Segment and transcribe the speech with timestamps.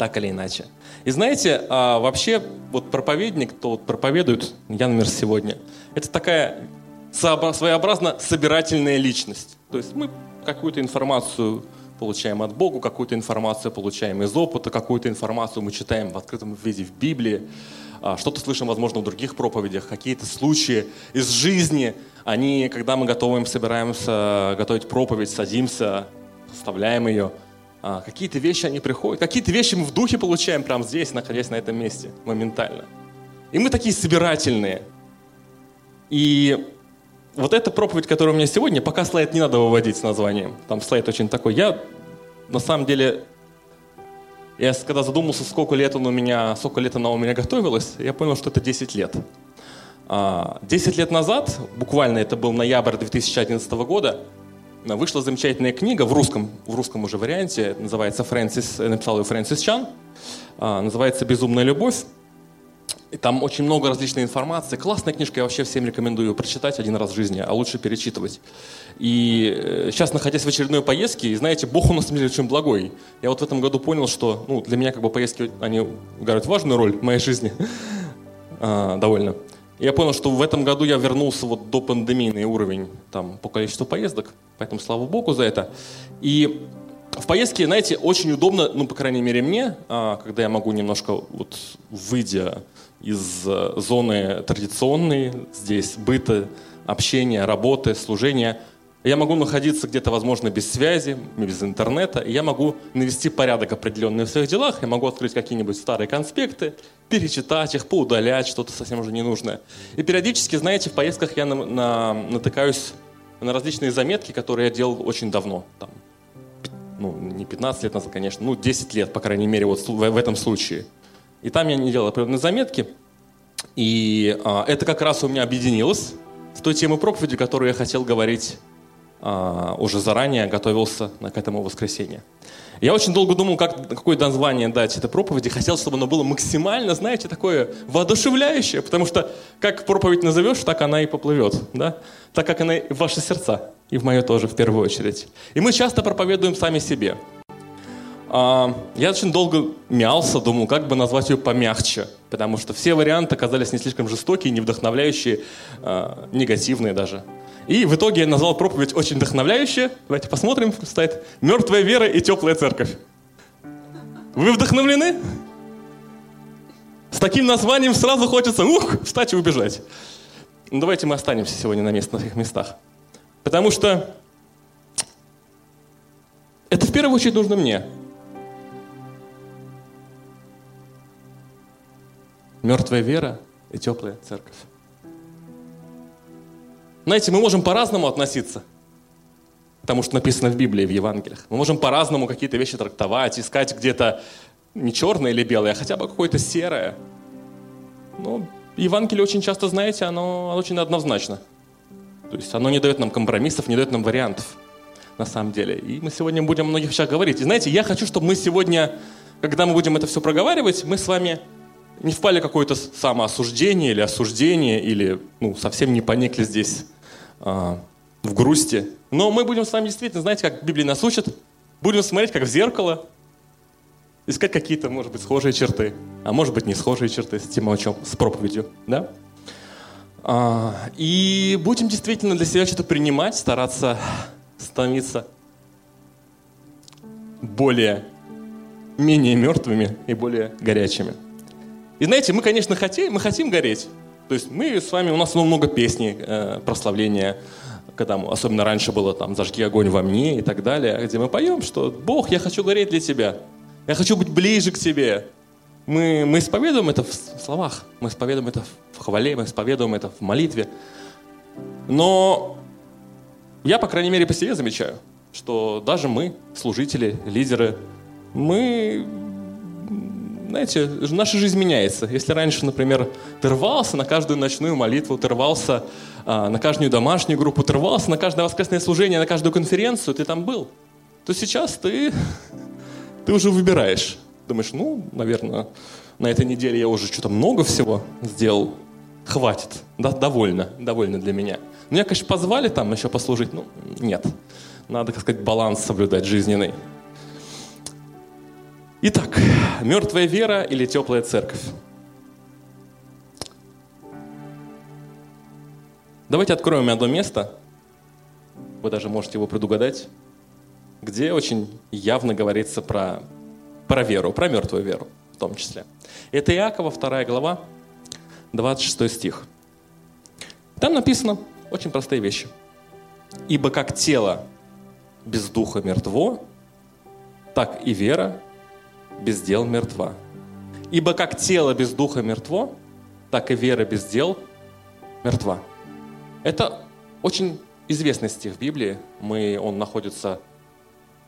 [0.00, 0.64] Так или иначе.
[1.04, 5.58] И знаете, а, вообще вот проповедник, кто вот проповедует, я, например, сегодня,
[5.94, 6.66] это такая
[7.12, 9.58] своеобразно собирательная личность.
[9.70, 10.08] То есть мы
[10.46, 11.66] какую-то информацию
[11.98, 16.82] получаем от Бога, какую-то информацию получаем из опыта, какую-то информацию мы читаем в открытом виде
[16.82, 17.42] в Библии,
[18.00, 21.94] а, что-то слышим, возможно, в других проповедях, какие-то случаи из жизни,
[22.24, 26.06] они, когда мы готовим, собираемся готовить проповедь, садимся,
[26.50, 27.32] составляем ее,
[27.82, 31.56] а, какие-то вещи, они приходят, какие-то вещи мы в духе получаем прямо здесь, находясь на
[31.56, 32.84] этом месте, моментально.
[33.52, 34.82] И мы такие собирательные.
[36.10, 36.66] И
[37.34, 40.56] вот эта проповедь, которая у меня сегодня, пока слайд не надо выводить с названием.
[40.68, 41.54] Там слайд очень такой.
[41.54, 41.78] Я,
[42.48, 43.24] на самом деле,
[44.58, 48.12] я когда задумался, сколько лет он у меня, сколько лет она у меня готовилась, я
[48.12, 49.14] понял, что это 10 лет.
[49.16, 54.20] 10 а, лет назад, буквально это был ноябрь 2011 года,
[54.84, 59.88] вышла замечательная книга в русском, в русском уже варианте, называется Фрэнсис, написал ее Фрэнсис Чан,
[60.58, 62.04] а, называется «Безумная любовь».
[63.10, 64.76] И там очень много различной информации.
[64.76, 68.40] Классная книжка, я вообще всем рекомендую прочитать один раз в жизни, а лучше перечитывать.
[69.00, 72.44] И сейчас, э, находясь в очередной поездке, и знаете, Бог у нас на деле очень
[72.44, 72.92] благой.
[73.20, 75.88] Я вот в этом году понял, что ну, для меня как бы поездки, они
[76.20, 77.52] играют важную роль в моей жизни.
[78.60, 79.34] а, довольно.
[79.80, 83.86] Я понял, что в этом году я вернулся вот до пандемийный уровень там, по количеству
[83.86, 85.70] поездок, поэтому слава Богу за это.
[86.20, 86.66] И
[87.12, 91.22] в поездке, знаете, очень удобно, ну, по крайней мере, мне, а, когда я могу немножко,
[91.30, 91.56] вот,
[91.90, 92.62] выйдя
[93.00, 96.46] из э, зоны традиционной, здесь быта,
[96.84, 98.60] общения, работы, служения.
[99.02, 104.24] Я могу находиться где-то, возможно, без связи, без интернета, и я могу навести порядок определенный
[104.24, 106.74] в своих делах, я могу открыть какие-нибудь старые конспекты,
[107.08, 109.60] перечитать их, поудалять что-то совсем уже ненужное.
[109.96, 112.92] И периодически, знаете, в поездках я на, на, натыкаюсь
[113.40, 115.64] на различные заметки, которые я делал очень давно.
[115.78, 115.88] Там,
[116.98, 120.16] ну, не 15 лет назад, конечно, ну, 10 лет, по крайней мере, вот в, в
[120.16, 120.84] этом случае–
[121.42, 122.86] и там я не делал определенные заметки.
[123.76, 126.14] И а, это как раз у меня объединилось
[126.54, 128.58] с той темой проповеди, которую я хотел говорить
[129.22, 132.22] уже заранее, готовился к этому воскресенью.
[132.80, 135.50] Я очень долго думал, как, какое название дать этой проповеди.
[135.50, 141.02] Хотел, чтобы оно было максимально, знаете, такое воодушевляющее, потому что как проповедь назовешь, так она
[141.02, 141.98] и поплывет, да?
[142.32, 145.28] Так как она в ваши сердца, и в мое тоже в первую очередь.
[145.52, 147.18] И мы часто проповедуем сами себе.
[148.30, 153.34] А, я очень долго мялся, думал, как бы назвать ее помягче, потому что все варианты
[153.34, 155.40] оказались не слишком жестокие, не вдохновляющие,
[155.82, 157.24] а, негативные даже.
[157.66, 159.90] И в итоге я назвал проповедь очень вдохновляющая.
[160.08, 162.96] Давайте посмотрим, стоит «Мертвая вера и теплая церковь».
[164.34, 165.20] Вы вдохновлены?
[167.10, 169.82] С таким названием сразу хочется, ух, встать и убежать.
[170.70, 172.76] Ну, давайте мы останемся сегодня на, мест, на своих местах.
[173.42, 174.14] Потому что
[176.68, 177.86] это в первую очередь нужно мне.
[182.62, 183.40] Мертвая вера
[183.70, 184.54] и теплая церковь.
[187.10, 188.62] Знаете, мы можем по-разному относиться
[189.82, 191.44] к тому, что написано в Библии, в Евангелиях.
[191.48, 194.22] Мы можем по-разному какие-то вещи трактовать, искать где-то
[194.76, 196.94] не черное или белое, а хотя бы какое-то серое.
[198.16, 201.40] Но Евангелие очень часто, знаете, оно очень однозначно.
[202.30, 204.46] То есть оно не дает нам компромиссов, не дает нам вариантов
[205.18, 205.78] на самом деле.
[205.78, 207.40] И мы сегодня будем о многих вещах говорить.
[207.40, 209.00] И знаете, я хочу, чтобы мы сегодня,
[209.40, 211.40] когда мы будем это все проговаривать, мы с вами
[212.04, 216.84] не впали в какое-то самоосуждение или осуждение, или ну, совсем не поникли здесь
[217.40, 218.90] в грусти.
[219.10, 221.34] Но мы будем с вами действительно, знаете, как Библия нас учит,
[221.80, 223.06] будем смотреть как в зеркало,
[224.26, 227.76] искать какие-то, может быть, схожие черты, а может быть, не схожие черты с тем, о
[227.76, 229.10] чем, с проповедью, да?
[230.22, 233.98] А, и будем действительно для себя что-то принимать, стараться
[234.58, 235.26] становиться
[237.40, 238.04] более,
[238.98, 241.14] менее мертвыми и более горячими.
[241.98, 243.88] И знаете, мы, конечно, хотим, мы хотим гореть.
[244.30, 247.38] То есть мы с вами, у нас много песней, э, прославления,
[247.96, 251.62] когда особенно раньше было там «Зажги огонь во мне» и так далее, где мы поем,
[251.62, 253.38] что «Бог, я хочу гореть для Тебя,
[253.88, 255.26] я хочу быть ближе к Тебе».
[255.86, 257.12] Мы, мы исповедуем это в
[257.44, 258.62] словах, мы исповедуем это
[258.92, 260.68] в хвале, мы исповедуем это в молитве.
[261.88, 262.56] Но
[263.64, 264.94] я, по крайней мере, по себе замечаю,
[265.32, 267.78] что даже мы, служители, лидеры,
[268.32, 269.04] мы
[270.50, 272.06] знаете, наша жизнь меняется.
[272.06, 273.08] Если раньше, например,
[273.40, 275.84] ты рвался на каждую ночную молитву, ты рвался
[276.26, 280.24] а, на каждую домашнюю группу, ты рвался на каждое воскресное служение, на каждую конференцию, ты
[280.24, 280.68] там был,
[281.24, 282.12] то сейчас ты,
[283.26, 284.18] ты уже выбираешь.
[284.48, 285.68] Думаешь, ну, наверное,
[286.18, 288.74] на этой неделе я уже что-то много всего сделал.
[289.24, 291.58] Хватит, да, довольно, довольно для меня.
[291.90, 293.64] Меня, конечно, позвали там еще послужить, ну,
[294.00, 294.26] нет.
[294.88, 296.72] Надо, так сказать, баланс соблюдать жизненный.
[299.02, 299.40] Итак,
[299.80, 301.62] мертвая вера или теплая церковь?
[306.28, 307.58] Давайте откроем одно место,
[308.82, 310.06] вы даже можете его предугадать,
[311.00, 313.22] где очень явно говорится про,
[313.88, 315.86] про веру, про мертвую веру в том числе.
[316.30, 317.60] Это Иакова, 2 глава,
[318.52, 319.46] 26 стих.
[320.78, 321.38] Там написано
[321.70, 322.48] очень простые вещи.
[323.48, 324.44] «Ибо как тело
[325.24, 326.44] без духа мертво,
[327.54, 328.42] так и вера
[329.22, 330.14] без дел мертва.
[330.90, 332.74] Ибо как тело без духа мертво,
[333.30, 334.38] так и вера без дел
[335.24, 335.62] мертва».
[336.42, 336.82] Это
[337.22, 338.98] очень известный стих в Библии.
[339.20, 340.40] Мы, он находится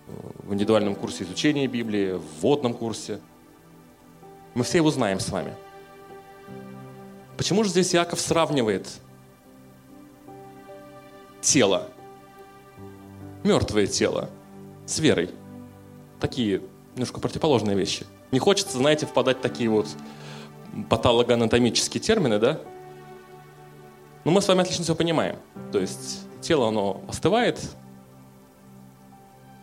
[0.07, 3.21] в индивидуальном курсе изучения Библии, в вводном курсе.
[4.55, 5.55] Мы все его знаем с вами.
[7.37, 8.89] Почему же здесь Иаков сравнивает
[11.41, 11.89] тело,
[13.43, 14.31] мертвое тело,
[14.87, 15.31] с верой?
[16.21, 16.63] Такие
[16.95, 18.07] немножко противоположные вещи.
[18.31, 19.89] Не хочется, знаете, впадать в такие вот
[20.89, 22.61] патологоанатомические термины, да?
[24.25, 25.37] Но мы с вами отлично все понимаем.
[25.73, 27.61] То есть тело, оно остывает,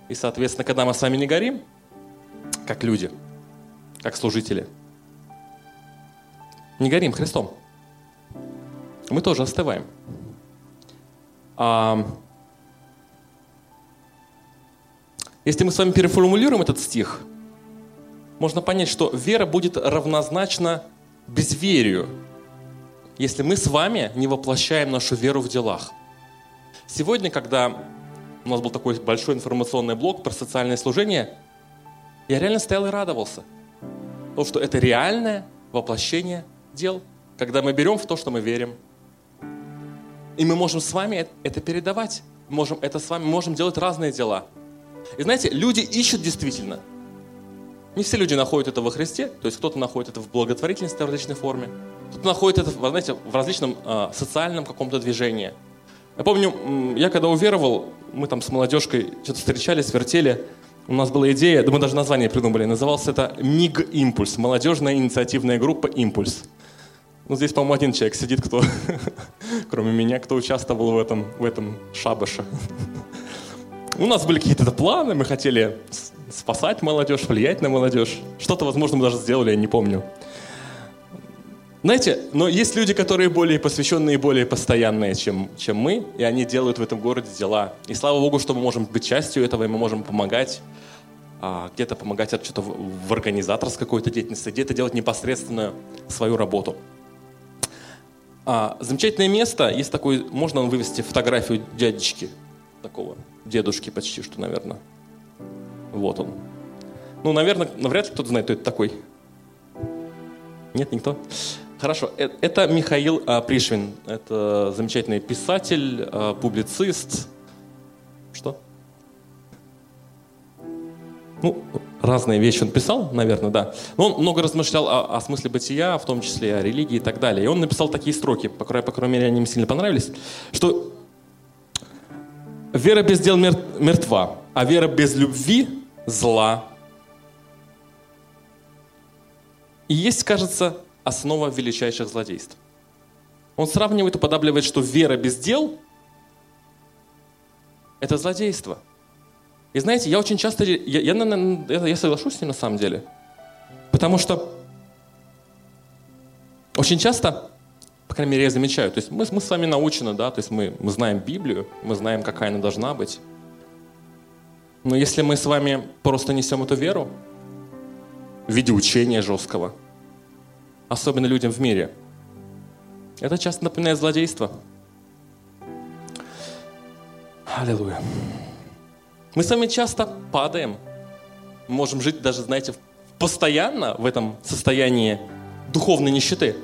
[0.09, 1.61] и, соответственно, когда мы с вами не горим,
[2.65, 3.11] как люди,
[4.01, 4.67] как служители,
[6.79, 7.53] не горим Христом,
[9.09, 9.85] мы тоже остываем.
[11.57, 12.07] А,
[15.45, 17.21] если мы с вами переформулируем этот стих,
[18.39, 20.83] можно понять, что вера будет равнозначна
[21.27, 22.07] безверию,
[23.17, 25.91] если мы с вами не воплощаем нашу веру в делах.
[26.87, 27.77] Сегодня, когда
[28.45, 31.37] у нас был такой большой информационный блок про социальное служение,
[32.27, 33.43] я реально стоял и радовался.
[34.29, 37.01] Потому что это реальное воплощение дел,
[37.37, 38.75] когда мы берем в то, что мы верим.
[40.37, 42.23] И мы можем с вами это передавать.
[42.47, 44.47] Можем это с вами, можем делать разные дела.
[45.17, 46.79] И знаете, люди ищут действительно.
[47.95, 51.05] Не все люди находят это во Христе, то есть кто-то находит это в благотворительности в
[51.05, 51.69] различной форме,
[52.11, 55.53] кто-то находит это, знаете, в различном э, социальном каком-то движении–
[56.19, 60.43] я помню, я когда уверовал, мы там с молодежкой что-то встречались, вертели,
[60.85, 65.57] у нас была идея, да мы даже название придумали, назывался это МИГ Импульс, молодежная инициативная
[65.57, 66.43] группа Импульс.
[67.29, 68.61] Ну, здесь, по-моему, один человек сидит, кто,
[69.69, 72.43] кроме меня, кто участвовал в этом, в этом шабаше.
[73.99, 75.77] У нас были какие-то планы, мы хотели
[76.31, 78.17] спасать молодежь, влиять на молодежь.
[78.39, 80.03] Что-то, возможно, мы даже сделали, я не помню.
[81.83, 86.45] Знаете, но есть люди, которые более посвященные и более постоянные, чем, чем мы, и они
[86.45, 87.73] делают в этом городе дела.
[87.87, 90.61] И слава Богу, что мы можем быть частью этого, и мы можем помогать,
[91.41, 95.73] а, где-то помогать что-то в, в организаторской какой-то деятельности, где-то делать непосредственную
[96.07, 96.77] свою работу.
[98.45, 102.29] А, замечательное место, есть такой, можно вывести фотографию дядечки,
[102.81, 103.15] такого,
[103.45, 104.77] дедушки почти что, наверное.
[105.91, 106.31] Вот он.
[107.23, 108.93] Ну, наверное, навряд ли кто-то знает, кто это такой.
[110.73, 111.17] Нет, никто?
[111.79, 113.91] Хорошо, э, это Михаил а, Пришвин.
[114.05, 117.27] Это замечательный писатель, а, публицист.
[118.33, 118.57] Что?
[121.41, 121.63] Ну,
[122.01, 123.73] разные вещи он писал, наверное, да.
[123.97, 127.19] Но он много размышлял о, о смысле бытия, в том числе о религии и так
[127.19, 127.45] далее.
[127.45, 130.11] И он написал такие строки, по по крайней мере, они мне сильно понравились,
[130.51, 130.93] что
[132.73, 135.67] вера без дел мертва, а вера без любви
[136.05, 136.65] зла.
[139.87, 142.57] И есть, кажется, основа величайших злодейств.
[143.55, 145.77] Он сравнивает и подабливает, что вера без дел–
[147.99, 148.79] это злодейство.
[149.73, 153.03] И знаете, я очень часто, я, я, я, я соглашусь с ним на самом деле,
[153.91, 154.51] потому что
[156.75, 157.51] очень часто,
[158.09, 160.51] по крайней мере, я замечаю, то есть мы, мы с вами научены, да, то есть
[160.51, 163.21] мы, мы знаем Библию, мы знаем, какая она должна быть.
[164.83, 167.07] Но если мы с вами просто несем эту веру
[168.47, 169.73] в виде учения жесткого–
[170.89, 171.91] особенно людям в мире.
[173.21, 174.51] Это часто напоминает злодейство.
[177.45, 178.01] Аллилуйя.
[179.35, 180.77] Мы с вами часто падаем.
[181.67, 182.73] Мы можем жить даже, знаете,
[183.19, 185.19] постоянно в этом состоянии
[185.71, 186.55] духовной нищеты.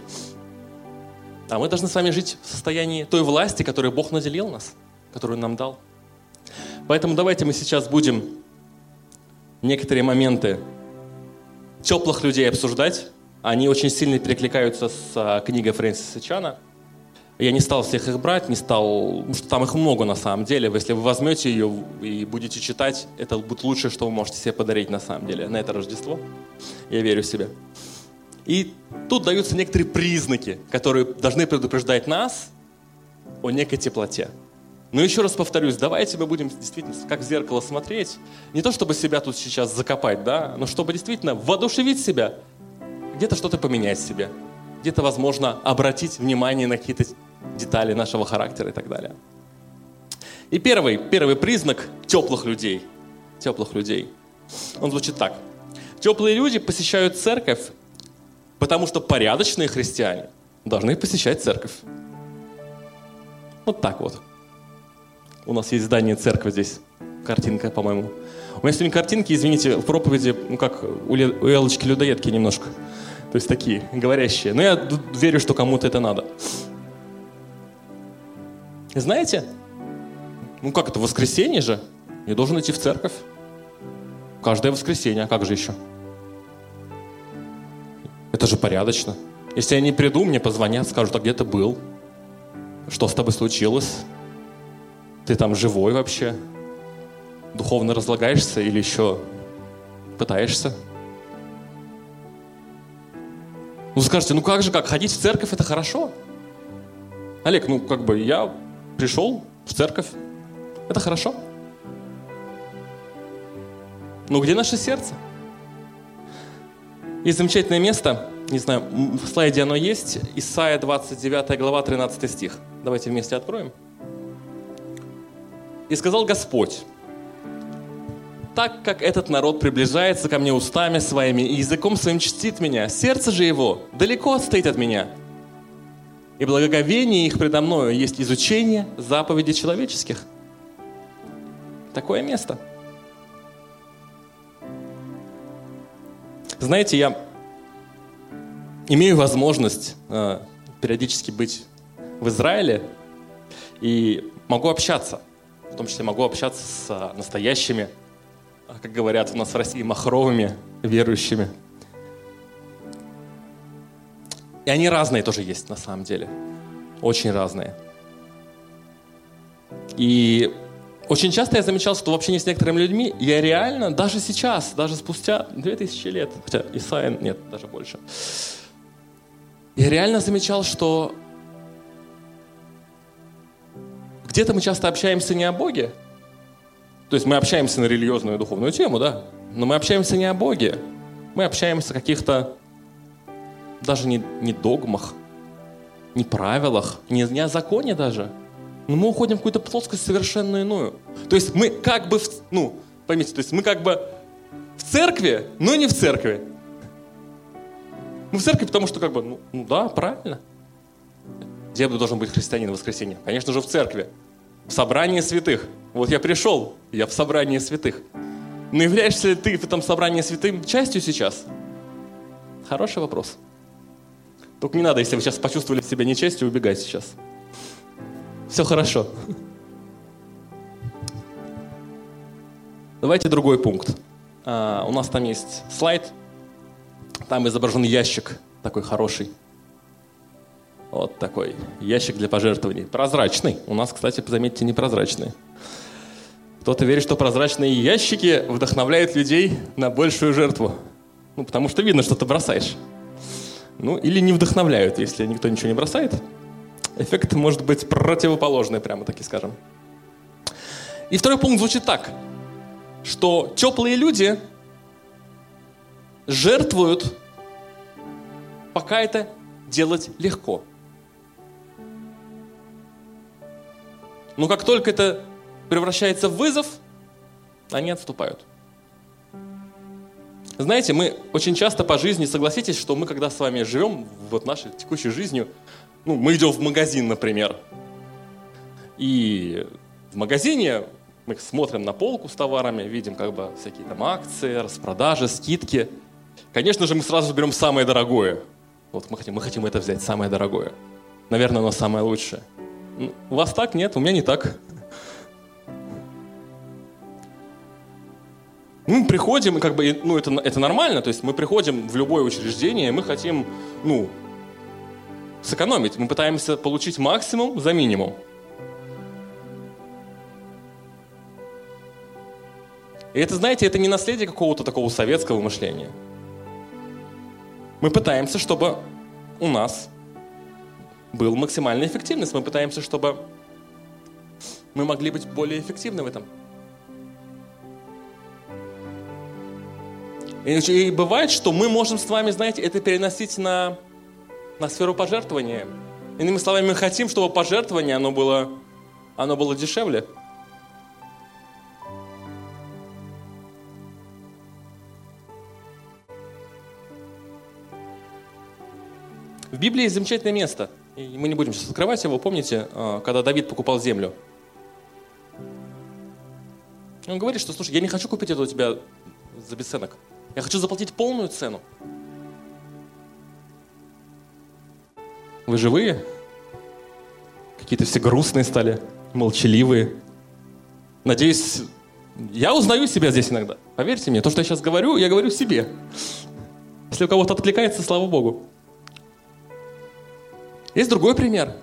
[1.49, 4.73] А мы должны с вами жить в состоянии той власти, которую Бог наделил нас,
[5.13, 5.79] которую нам дал.
[6.87, 8.23] Поэтому давайте мы сейчас будем
[9.61, 10.59] некоторые моменты
[11.81, 13.07] теплых людей обсуждать,
[13.45, 16.57] они очень сильно перекликаются с а, книгой Фрэнсиса Чана.
[17.37, 20.45] Я не стал всех их брать, не стал, потому что там их много на самом
[20.45, 20.71] деле.
[20.73, 21.71] Если вы возьмете ее
[22.01, 25.57] и будете читать, это будет лучшее, что вы можете себе подарить на самом деле на
[25.57, 26.19] это Рождество.
[26.89, 27.47] Я верю в себя.
[28.45, 28.73] И
[29.09, 32.49] тут даются некоторые признаки, которые должны предупреждать нас
[33.41, 34.29] о некой теплоте.
[34.91, 38.17] Но еще раз повторюсь, давайте мы будем действительно как в зеркало смотреть.
[38.53, 42.35] Не то, чтобы себя тут сейчас закопать, да, но чтобы действительно воодушевить себя,
[43.15, 44.29] где-то что-то поменять в себе,
[44.81, 47.05] где-то, возможно, обратить внимание на какие-то
[47.57, 49.15] детали нашего характера и так далее.
[50.51, 52.81] И первый, первый признак теплых людей.
[53.39, 54.09] Теплых людей.
[54.79, 55.33] Он звучит так.
[55.99, 57.71] Теплые люди посещают церковь,
[58.59, 60.29] потому что порядочные христиане
[60.63, 61.73] должны посещать церковь.
[63.65, 64.21] Вот так вот.
[65.45, 66.79] У нас есть здание церкви здесь.
[67.25, 68.11] Картинка, по-моему.
[68.61, 72.65] У меня сегодня картинки, извините, в проповеди, ну как у Элочки людоедки немножко.
[73.31, 74.53] То есть такие, говорящие.
[74.53, 76.25] Но я верю, что кому-то это надо.
[78.93, 79.43] Знаете,
[80.61, 81.79] ну как это, воскресенье же?
[82.27, 83.13] Я должен идти в церковь.
[84.41, 85.73] Каждое воскресенье, а как же еще?
[88.35, 89.15] Это же порядочно.
[89.55, 91.77] Если я не приду, мне позвонят, скажут, а где ты был?
[92.89, 93.99] Что с тобой случилось?
[95.25, 96.35] Ты там живой вообще?
[97.53, 99.19] Духовно разлагаешься или еще
[100.19, 100.75] пытаешься?
[103.95, 106.11] Ну скажете, ну как же, как, ходить в церковь это хорошо?
[107.45, 108.53] Олег, ну как бы я
[108.97, 110.07] пришел в церковь,
[110.89, 111.35] это хорошо.
[114.27, 115.13] Но где наше сердце?
[117.25, 122.59] Есть замечательное место, не знаю, в слайде оно есть, Исайя 29 глава, 13 стих.
[122.83, 123.71] Давайте вместе откроем.
[125.89, 126.83] «И сказал Господь,
[128.53, 133.31] так как этот народ приближается ко мне устами своими и языком своим чтит меня, сердце
[133.31, 135.07] же его далеко отстоит от меня.
[136.37, 140.21] И благоговение их предо мною есть изучение заповедей человеческих.
[141.91, 142.59] Такое место.
[146.59, 147.17] Знаете, я
[148.87, 150.39] имею возможность э,
[150.81, 151.65] периодически быть
[152.19, 152.81] в Израиле
[153.81, 155.21] и могу общаться.
[155.71, 157.89] В том числе могу общаться с э, настоящими
[158.81, 161.49] как говорят у нас в России, махровыми верующими.
[164.65, 166.27] И они разные тоже есть на самом деле.
[167.01, 167.75] Очень разные.
[169.97, 170.53] И
[171.07, 174.95] очень часто я замечал, что в общении с некоторыми людьми я реально, даже сейчас, даже
[174.95, 177.99] спустя 2000 лет, хотя Исаия нет, даже больше,
[179.75, 181.13] я реально замечал, что
[184.27, 185.91] где-то мы часто общаемся не о Боге,
[187.09, 190.33] то есть мы общаемся на религиозную и духовную тему, да, но мы общаемся не о
[190.33, 190.79] Боге,
[191.35, 192.57] мы общаемся о каких-то
[193.81, 195.13] даже не, не догмах,
[196.15, 198.31] не правилах, не, не о законе даже.
[198.87, 200.99] Но мы уходим в какую-то плоскость совершенно иную.
[201.29, 202.75] То есть мы как бы, в, ну,
[203.07, 203.99] поймите, то есть мы как бы
[204.77, 206.41] в церкви, но не в церкви.
[208.31, 210.39] Мы в церкви, потому что как бы, ну, ну да, правильно.
[211.73, 213.17] Где должен быть христианин в воскресенье?
[213.25, 214.07] Конечно же, в церкви.
[214.65, 215.67] В собрании святых.
[215.93, 218.01] Вот я пришел, я в собрании святых.
[218.71, 221.45] Но являешься ли ты в этом собрании святым частью сейчас?
[222.67, 223.37] Хороший вопрос.
[224.59, 227.13] Только не надо, если вы сейчас почувствовали себя нечастью, убегать сейчас.
[228.55, 229.07] Все хорошо.
[233.01, 233.97] Давайте другой пункт.
[234.45, 236.13] А, у нас там есть слайд.
[237.27, 239.29] Там изображен ящик такой хороший.
[240.89, 242.85] Вот такой ящик для пожертвований.
[242.85, 243.57] Прозрачный.
[243.67, 245.33] У нас, кстати, заметьте, непрозрачный.
[246.61, 250.75] Кто-то верит, что прозрачные ящики вдохновляют людей на большую жертву.
[251.35, 252.77] Ну, потому что видно, что ты бросаешь.
[253.79, 256.13] Ну, или не вдохновляют, если никто ничего не бросает.
[256.97, 259.53] Эффект может быть противоположный, прямо таки скажем.
[261.09, 262.09] И второй пункт звучит так,
[263.03, 264.39] что теплые люди
[266.25, 267.17] жертвуют,
[268.73, 269.27] пока это
[269.67, 270.63] делать легко.
[274.37, 275.23] Но как только это
[275.69, 276.67] превращается в вызов,
[277.71, 278.45] они отступают.
[280.57, 284.71] Знаете, мы очень часто по жизни, согласитесь, что мы, когда с вами живем, вот нашей
[284.71, 285.49] текущей жизнью,
[286.05, 287.55] ну, мы идем в магазин, например,
[288.97, 289.67] и
[290.11, 290.83] в магазине
[291.25, 295.89] мы смотрим на полку с товарами, видим как бы всякие там акции, распродажи, скидки.
[296.53, 298.39] Конечно же, мы сразу берем самое дорогое.
[298.91, 300.71] Вот мы хотим, мы хотим это взять, самое дорогое.
[301.29, 302.43] Наверное, оно самое лучшее.
[303.29, 303.73] У вас так?
[303.73, 304.57] Нет, у меня не так.
[308.87, 312.89] Мы приходим, как бы, ну, это, это нормально, то есть мы приходим в любое учреждение,
[312.89, 313.47] и мы хотим,
[313.83, 314.07] ну,
[315.45, 315.97] сэкономить.
[315.97, 318.15] Мы пытаемся получить максимум за минимум.
[323.13, 325.89] И это, знаете, это не наследие какого-то такого советского мышления.
[327.79, 328.77] Мы пытаемся, чтобы
[329.39, 329.89] у нас
[331.13, 332.33] был максимальная эффективность.
[332.33, 333.17] Мы пытаемся, чтобы
[334.73, 336.25] мы могли быть более эффективны в этом.
[340.45, 343.79] И, бывает, что мы можем с вами, знаете, это переносить на,
[344.59, 345.67] на сферу пожертвования.
[346.19, 348.49] Иными словами, мы хотим, чтобы пожертвование, оно было,
[349.17, 350.05] оно было дешевле.
[359.51, 360.69] В Библии есть замечательное место.
[360.95, 362.17] И мы не будем сейчас открывать его.
[362.17, 364.13] Помните, а, когда Давид покупал землю?
[367.07, 368.77] Он говорит, что, слушай, я не хочу купить это у тебя
[369.47, 369.97] за бесценок.
[370.35, 371.61] Я хочу заплатить полную цену.
[375.45, 376.03] Вы живые?
[377.59, 378.81] Какие-то все грустные стали,
[379.13, 379.95] молчаливые.
[381.03, 381.63] Надеюсь,
[382.31, 383.57] я узнаю себя здесь иногда.
[383.75, 385.67] Поверьте мне, то, что я сейчас говорю, я говорю себе.
[386.91, 388.43] Если у кого-то откликается, слава Богу.
[390.73, 391.53] Есть другой пример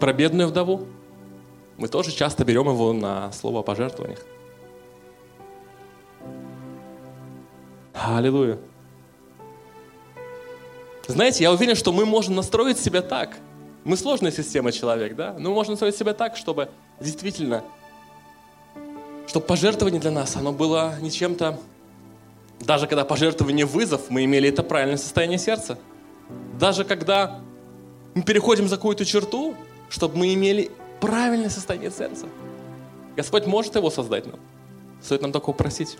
[0.00, 0.86] про бедную вдову.
[1.76, 4.20] Мы тоже часто берем его на слово о пожертвованиях.
[7.94, 8.58] Аллилуйя.
[11.06, 13.36] Знаете, я уверен, что мы можем настроить себя так.
[13.84, 15.34] Мы сложная система человек, да?
[15.38, 16.68] Но мы можем настроить себя так, чтобы
[17.00, 17.64] действительно,
[19.26, 21.58] чтобы пожертвование для нас, оно было не чем-то...
[22.60, 25.78] Даже когда пожертвование вызов, мы имели это правильное состояние сердца.
[26.60, 27.40] Даже когда
[28.14, 29.56] мы переходим за какую-то черту,
[29.88, 32.26] чтобы мы имели правильное состояние сердца.
[33.16, 34.38] Господь может его создать нам.
[35.02, 35.96] Стоит нам только просить.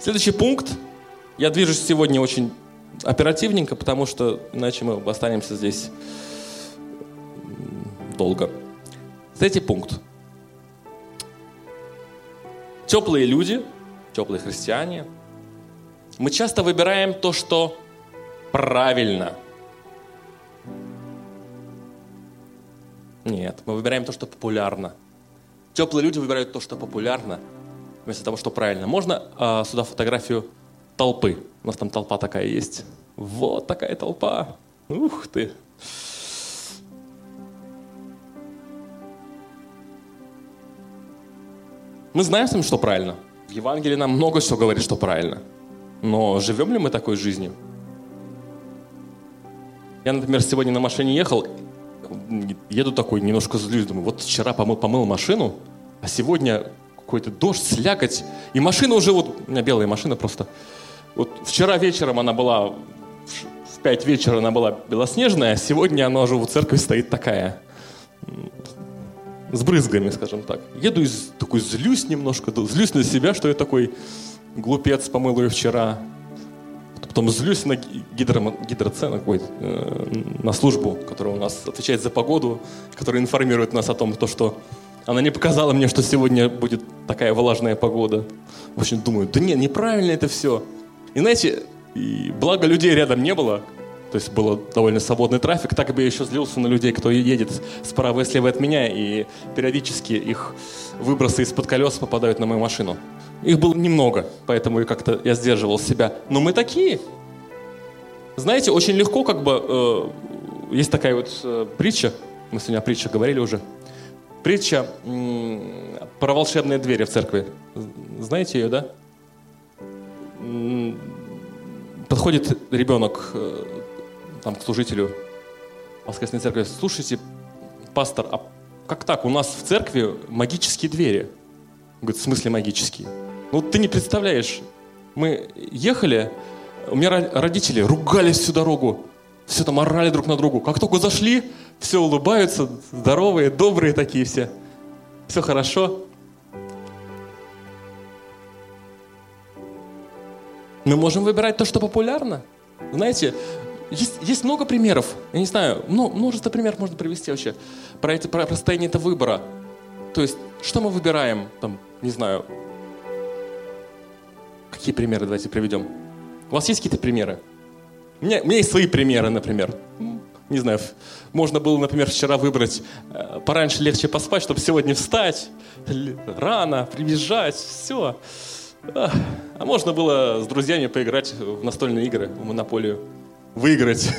[0.00, 0.72] Следующий пункт.
[1.38, 2.52] Я движусь сегодня очень
[3.02, 5.90] оперативненько, потому что иначе мы останемся здесь
[8.16, 8.50] долго.
[9.38, 10.00] Третий пункт.
[12.86, 13.64] Теплые люди,
[14.12, 15.04] теплые христиане,
[16.18, 17.76] мы часто выбираем то, что
[18.52, 19.34] правильно.
[23.24, 24.94] Нет, мы выбираем то, что популярно.
[25.74, 27.40] Теплые люди выбирают то, что популярно,
[28.04, 28.86] вместо того, что правильно.
[28.86, 30.46] Можно а, сюда фотографию
[30.96, 31.38] толпы?
[31.62, 32.84] У нас там толпа такая есть.
[33.16, 34.56] Вот такая толпа.
[34.88, 35.52] Ух ты.
[42.12, 43.16] Мы знаем с вами, что правильно.
[43.48, 45.42] В Евангелии нам много что говорит, что правильно.
[46.02, 47.52] Но живем ли мы такой жизнью?
[50.04, 51.46] Я, например, сегодня на машине ехал,
[52.70, 55.56] еду такой, немножко злюсь, думаю, вот вчера помыл, помыл машину,
[56.00, 58.24] а сегодня какой-то дождь, слякоть.
[58.54, 60.46] И машина уже вот, у меня белая машина просто.
[61.16, 66.36] Вот вчера вечером она была, в 5 вечера она была белоснежная, а сегодня она уже
[66.36, 67.60] в церкви стоит такая,
[69.50, 70.60] с брызгами, скажем так.
[70.80, 73.94] Еду и такой злюсь немножко, злюсь на себя, что я такой
[74.54, 75.98] глупец, помыл ее вчера.
[77.00, 82.60] Потом злюсь на гидро, гидроцена, э, на службу, которая у нас отвечает за погоду,
[82.94, 84.58] которая информирует нас о том, то, что
[85.06, 88.24] она не показала мне, что сегодня будет такая влажная погода.
[88.74, 90.62] В общем, думаю, да нет, неправильно это все.
[91.16, 91.62] И знаете,
[91.94, 93.62] и благо людей рядом не было,
[94.12, 97.62] то есть был довольно свободный трафик, так бы я еще злился на людей, кто едет
[97.82, 99.24] справа и слева от меня, и
[99.54, 100.54] периодически их
[101.00, 102.98] выбросы из-под колес попадают на мою машину.
[103.42, 106.12] Их было немного, поэтому как-то я сдерживал себя.
[106.28, 107.00] Но мы такие.
[108.36, 109.64] Знаете, очень легко как бы...
[109.66, 112.12] Э, есть такая вот э, притча,
[112.50, 113.62] мы сегодня о притчах говорили уже,
[114.42, 114.86] Притча
[116.20, 117.46] про волшебные двери в церкви.
[118.20, 118.88] Знаете ее, да?
[122.08, 123.64] Подходит ребенок э,
[124.42, 125.10] там, к служителю
[126.06, 126.64] воскресной церкви.
[126.64, 127.18] Слушайте,
[127.94, 128.42] пастор, а
[128.86, 129.24] как так?
[129.24, 131.30] У нас в церкви магические двери.
[132.00, 133.08] Он говорит, в смысле магические?
[133.52, 134.60] Ну, ты не представляешь.
[135.14, 136.30] Мы ехали,
[136.88, 139.06] у меня родители ругались всю дорогу
[139.46, 140.60] все там орали друг на другу.
[140.60, 141.44] Как только зашли,
[141.78, 144.50] все улыбаются, здоровые, добрые такие все.
[145.28, 146.05] Все хорошо.
[150.86, 152.42] Мы можем выбирать то, что популярно.
[152.92, 153.34] Знаете,
[153.90, 155.16] есть, есть много примеров.
[155.32, 157.56] Я не знаю, множество примеров можно привести вообще
[158.00, 159.42] про, это, про, про состояние этого выбора.
[160.14, 162.46] То есть, что мы выбираем, там, не знаю,
[164.70, 165.88] какие примеры давайте приведем.
[166.52, 167.40] У вас есть какие-то примеры?
[168.20, 169.74] У меня, у меня есть свои примеры, например.
[170.48, 170.78] Не знаю,
[171.32, 172.80] можно было, например, вчера выбрать
[173.12, 175.48] э, пораньше легче поспать, чтобы сегодня встать
[176.28, 178.16] рано, прибежать, все.
[178.94, 183.00] А можно было с друзьями поиграть в настольные игры, в монополию,
[183.54, 184.10] выиграть,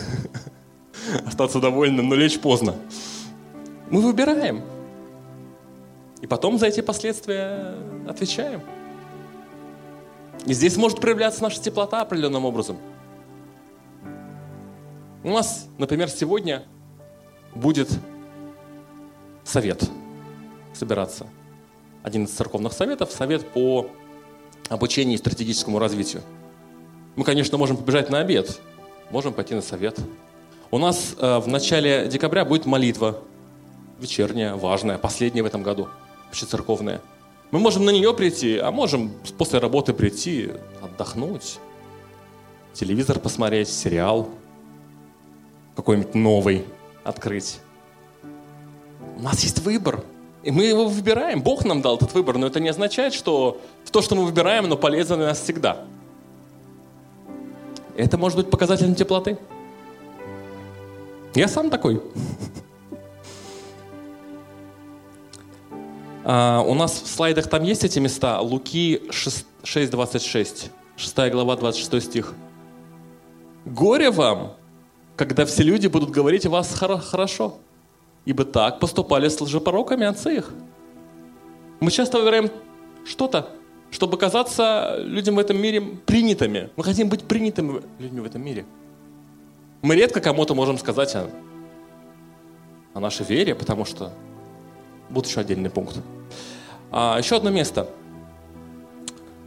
[1.25, 2.75] остаться довольным, но лечь поздно.
[3.89, 4.61] Мы выбираем.
[6.21, 7.75] И потом за эти последствия
[8.07, 8.61] отвечаем.
[10.45, 12.77] И здесь может проявляться наша теплота определенным образом–
[15.27, 16.63] у нас, например, сегодня
[17.53, 17.89] будет
[19.43, 19.83] совет.
[20.73, 21.27] собираться.
[22.01, 23.89] Один из церковных советов– совет по
[24.69, 26.21] обучению и стратегическому развитию.
[27.15, 28.59] Мы, конечно, можем побежать на обед,
[29.09, 29.99] можем пойти на совет.
[30.69, 33.19] У нас э, в начале декабря будет молитва
[33.99, 35.87] вечерняя, важная, последняя в этом году,
[36.25, 37.01] вообще церковная.
[37.51, 40.51] Мы можем на нее прийти, а можем после работы прийти,
[40.81, 41.59] отдохнуть,
[42.73, 44.29] телевизор посмотреть, сериал
[45.75, 46.65] какой-нибудь новый
[47.03, 47.59] открыть.
[49.15, 50.03] У нас есть выбор,
[50.43, 51.41] и мы его выбираем.
[51.41, 53.59] Бог нам дал этот выбор, но это не означает, что
[53.91, 55.85] то, что мы выбираем, оно полезно для нас всегда.
[57.95, 59.37] Это может быть показателем теплоты.
[61.35, 62.01] Я сам такой.
[66.29, 68.41] А, у нас в слайдах там есть эти места.
[68.41, 72.33] Луки 6.26, 6 глава, 26 стих.
[73.63, 74.51] «Горе вам,
[75.15, 77.59] когда все люди будут говорить о вас хорошо,
[78.27, 80.53] ибо так поступали с лжепороками отцы их».
[81.79, 82.49] Мы часто выбираем
[83.05, 83.49] что-то,
[83.91, 86.69] чтобы казаться людям в этом мире принятыми.
[86.75, 88.65] Мы хотим быть принятыми людьми в этом мире.
[89.81, 91.29] Мы редко кому-то можем сказать о,
[92.93, 94.11] о нашей вере, потому что
[95.09, 95.97] будет еще отдельный пункт.
[96.91, 97.87] А, еще одно место.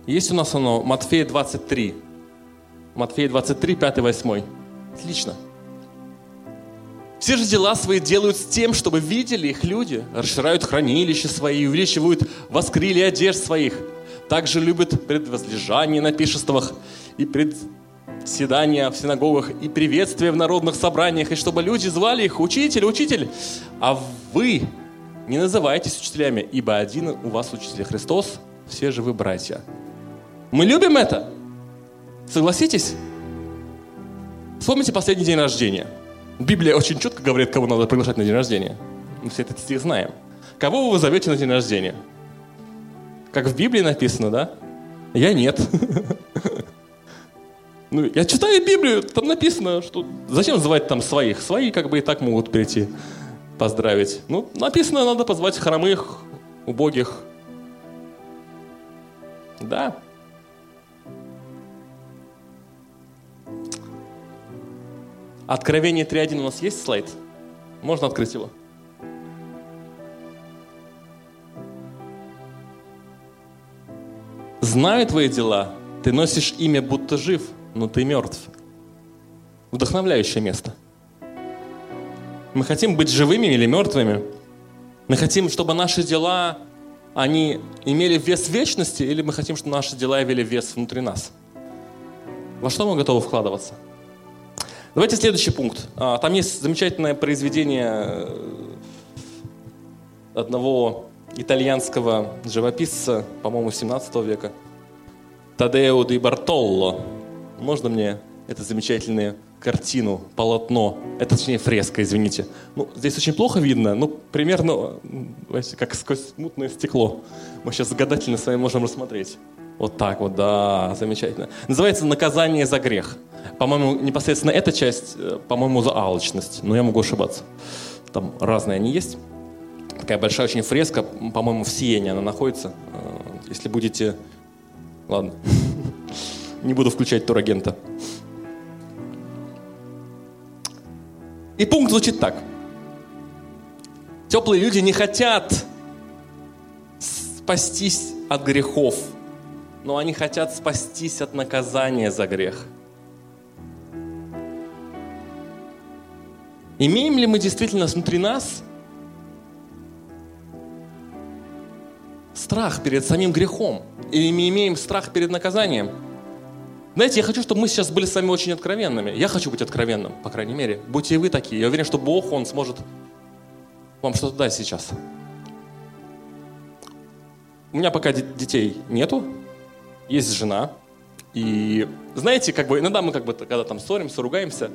[0.07, 1.95] Есть у нас оно, Матфея 23.
[2.95, 4.43] Матфея 23, 5, 8.
[4.95, 5.35] Отлично.
[7.21, 12.27] Все же дела свои делают с тем, чтобы видели их люди, расширяют хранилища свои, увеличивают
[12.49, 13.75] воскрили одежд своих.
[14.31, 16.73] Также любят предвозлежание на пишествах
[17.19, 22.87] и председания в синагогах и приветствия в народных собраниях, и чтобы люди звали их «Учитель,
[22.87, 23.29] учитель!»
[23.81, 24.03] А
[24.33, 24.63] вы
[25.29, 29.61] не называйтесь учителями, ибо один у вас учитель Христос, все же вы братья.
[30.53, 31.29] Мы любим это.
[32.33, 32.95] Согласитесь?
[34.59, 35.87] Вспомните последний день рождения.
[36.41, 38.77] Библия очень четко говорит, кого надо приглашать на день рождения.
[39.23, 40.11] Мы все этот стих знаем.
[40.59, 41.95] Кого вы зовете на день рождения?
[43.31, 44.51] Как в Библии написано, да?
[45.15, 45.61] Я нет.
[47.93, 51.41] Ну, я читаю Библию, там написано, что зачем звать там своих?
[51.41, 52.89] Свои как бы и так могут прийти
[53.59, 54.21] поздравить.
[54.29, 56.19] Ну, написано, надо позвать хромых,
[56.67, 57.19] убогих.
[59.61, 59.97] Да.
[65.51, 67.11] Откровение 3.1 у нас есть слайд?
[67.83, 68.51] Можно открыть его?
[74.61, 77.43] Знаю твои дела, ты носишь имя, будто жив,
[77.75, 78.39] но ты мертв.
[79.73, 80.77] Вдохновляющее место.
[82.55, 84.23] Мы хотим быть живыми или мертвыми?
[85.09, 86.59] Мы хотим, чтобы наши дела,
[87.13, 91.33] они имели вес вечности, или мы хотим, чтобы наши дела имели вес внутри нас?
[92.61, 93.75] Во что мы готовы вкладываться?
[94.93, 95.89] Давайте следующий пункт.
[95.97, 98.75] А, там есть замечательное произведение э,
[100.35, 101.05] одного
[101.37, 104.51] итальянского живописца, по-моему, 17 века,
[105.57, 107.03] Тадео ди Бартолло.
[107.61, 112.49] Можно мне это замечательное картину, полотно, это точнее фреска, извините.
[112.75, 114.95] Ну, здесь очень плохо видно, ну, примерно,
[115.49, 117.21] знаете, как сквозь мутное стекло.
[117.63, 119.39] Мы сейчас гадательно с вами можем рассмотреть.
[119.81, 121.49] Вот так вот, да, замечательно.
[121.67, 123.17] Называется «Наказание за грех».
[123.59, 127.45] По-моему, непосредственно эта часть, э, по-моему, за алчность, но я могу ошибаться.
[128.13, 129.17] Там разные они есть.
[129.99, 132.75] Такая большая очень фреска, по-моему, в Сиене она находится.
[132.93, 134.17] Э, если будете...
[135.09, 135.33] Ладно,
[136.63, 137.75] не буду включать турагента.
[141.57, 142.35] И пункт звучит так.
[144.29, 145.65] Теплые люди не хотят
[146.99, 148.95] спастись от грехов,
[149.85, 152.67] но они хотят спастись от наказания за грех.
[156.79, 158.63] Имеем ли мы действительно внутри нас
[162.33, 163.83] страх перед самим грехом?
[164.13, 165.91] Или мы имеем страх перед наказанием?
[166.95, 169.11] Знаете, я хочу, чтобы мы сейчас были с вами очень откровенными.
[169.11, 170.81] Я хочу быть откровенным, по крайней мере.
[170.89, 171.61] Будьте и вы такие.
[171.61, 172.79] Я уверен, что Бог, Он сможет
[174.03, 174.89] вам что-то дать сейчас.
[177.73, 179.23] У меня пока детей нету,
[180.11, 180.73] есть жена.
[181.33, 184.71] И знаете, как бы иногда мы как бы, когда там ссоримся, ругаемся,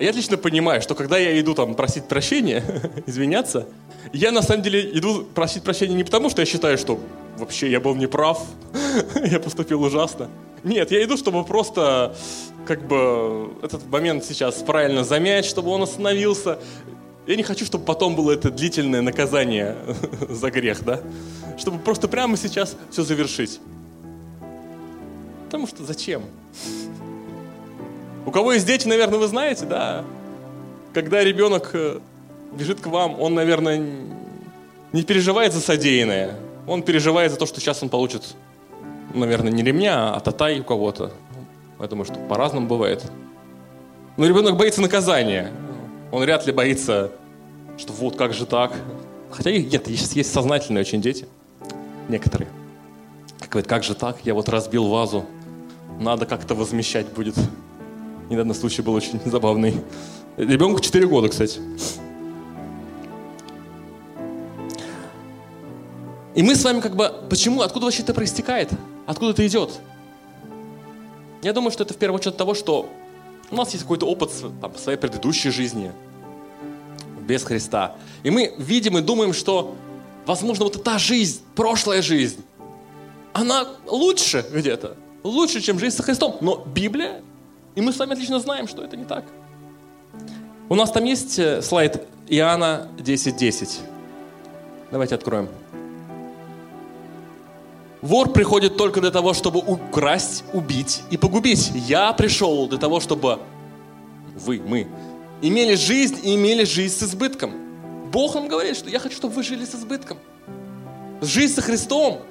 [0.00, 2.64] я отлично понимаю, что когда я иду там просить прощения,
[3.06, 3.68] извиняться,
[4.12, 6.98] я на самом деле иду просить прощения не потому, что я считаю, что
[7.38, 8.42] вообще я был неправ,
[9.24, 10.28] я поступил ужасно.
[10.64, 12.16] Нет, я иду, чтобы просто
[12.66, 16.58] как бы этот момент сейчас правильно замять, чтобы он остановился.
[17.26, 19.76] Я не хочу, чтобы потом было это длительное наказание
[20.28, 21.00] за грех, да?
[21.58, 23.60] Чтобы просто прямо сейчас все завершить.
[25.52, 26.22] Потому что зачем?
[28.24, 30.02] У кого есть дети, наверное, вы знаете, да?
[30.94, 31.98] Когда ребенок э,
[32.54, 33.84] бежит к вам, он, наверное,
[34.94, 36.36] не переживает за содеянное.
[36.66, 38.34] Он переживает за то, что сейчас он получит,
[39.12, 41.12] наверное, не ремня, а татай у кого-то.
[41.78, 43.04] Я думаю, что по-разному бывает.
[44.16, 45.52] Но ребенок боится наказания.
[46.12, 47.12] Он вряд ли боится,
[47.76, 48.72] что вот как же так.
[49.30, 51.26] Хотя нет, есть, есть сознательные очень дети.
[52.08, 52.48] Некоторые.
[53.50, 54.16] Говорят, как же так?
[54.24, 55.26] Я вот разбил вазу.
[56.00, 57.36] Надо как-то возмещать будет.
[58.30, 59.74] Недавно случай был очень забавный.
[60.36, 61.60] Ребенку 4 года, кстати.
[66.34, 68.70] И мы с вами как бы, почему, откуда вообще это проистекает?
[69.06, 69.80] Откуда это идет?
[71.42, 72.88] Я думаю, что это в первую очередь от того, что
[73.50, 75.92] у нас есть какой-то опыт там, своей предыдущей жизни
[77.20, 77.96] без Христа.
[78.22, 79.74] И мы видим и думаем, что,
[80.24, 82.42] возможно, вот эта жизнь, прошлая жизнь,
[83.34, 86.36] она лучше где-то, лучше, чем жизнь со Христом.
[86.40, 87.22] Но Библия,
[87.74, 89.24] и мы с вами отлично знаем, что это не так.
[90.68, 93.38] У нас там есть э, слайд Иоанна 10.10.
[93.38, 93.80] 10.
[94.90, 95.48] Давайте откроем.
[98.02, 101.70] Вор приходит только для того, чтобы украсть, убить и погубить.
[101.74, 103.38] Я пришел для того, чтобы
[104.34, 104.88] вы, мы,
[105.40, 107.52] имели жизнь и имели жизнь с избытком.
[108.10, 110.18] Бог нам говорит, что я хочу, чтобы вы жили с избытком.
[111.20, 112.22] Жизнь со Христом,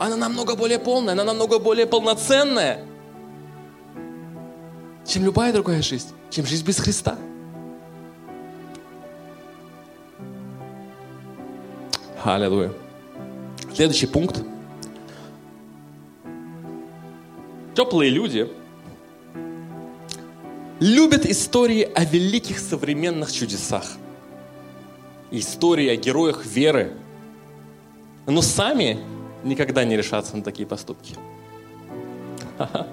[0.00, 2.86] она намного более полная, она намного более полноценная,
[5.06, 7.18] чем любая другая жизнь, чем жизнь без Христа.
[12.24, 12.72] Аллилуйя.
[13.74, 14.42] Следующий пункт–
[17.74, 18.50] теплые люди
[20.80, 23.84] любят истории о великих современных чудесах,
[25.30, 26.94] истории о героях веры,
[28.26, 28.98] но сами
[29.44, 31.14] никогда не решатся на такие поступки.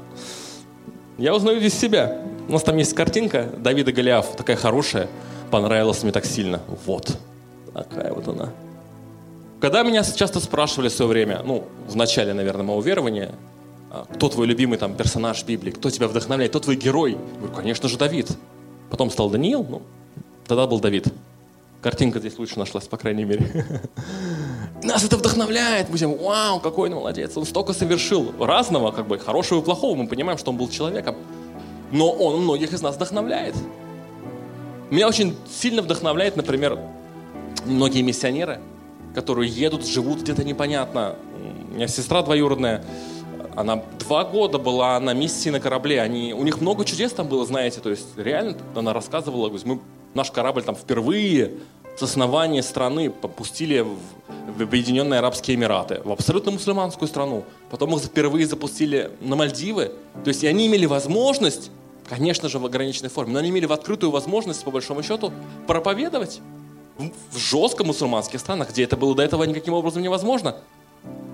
[1.17, 2.21] Я узнаю здесь себя.
[2.47, 5.07] У нас там есть картинка Давида Голиаф, такая хорошая,
[5.51, 6.61] понравилась мне так сильно.
[6.85, 7.17] Вот,
[7.73, 8.53] такая вот она.
[9.59, 13.31] Когда меня часто спрашивали в свое время, ну, в начале, наверное, моего верования,
[13.89, 17.13] а, кто твой любимый там персонаж Библии, кто тебя вдохновляет, кто твой герой?
[17.13, 18.29] Я говорю, конечно же, Давид.
[18.91, 19.81] Потом стал Даниил, ну,
[20.45, 21.07] тогда был Давид.
[21.81, 23.47] Картинка здесь лучше нашлась, по крайней мере.
[24.83, 25.89] Нас это вдохновляет.
[25.89, 27.35] Мы думаем, вау, какой он молодец.
[27.35, 29.95] Он столько совершил разного, как бы хорошего и плохого.
[29.95, 31.15] Мы понимаем, что он был человеком.
[31.91, 33.55] Но он многих из нас вдохновляет.
[34.91, 36.79] Меня очень сильно вдохновляет, например,
[37.65, 38.59] многие миссионеры,
[39.15, 41.15] которые едут, живут где-то непонятно.
[41.71, 42.83] У меня сестра двоюродная,
[43.55, 46.01] она два года была на миссии на корабле.
[46.01, 47.81] Они, у них много чудес там было, знаете.
[47.81, 49.79] То есть реально она рассказывала, говорит, мы,
[50.13, 51.53] наш корабль там впервые
[51.97, 57.43] с основания страны попустили в, Объединенные Арабские Эмираты, в абсолютно мусульманскую страну.
[57.69, 59.91] Потом их впервые запустили на Мальдивы.
[60.23, 61.71] То есть и они имели возможность,
[62.07, 65.31] конечно же, в ограниченной форме, но они имели в открытую возможность, по большому счету,
[65.67, 66.39] проповедовать
[67.31, 70.57] в жестко мусульманских странах, где это было до этого никаким образом невозможно.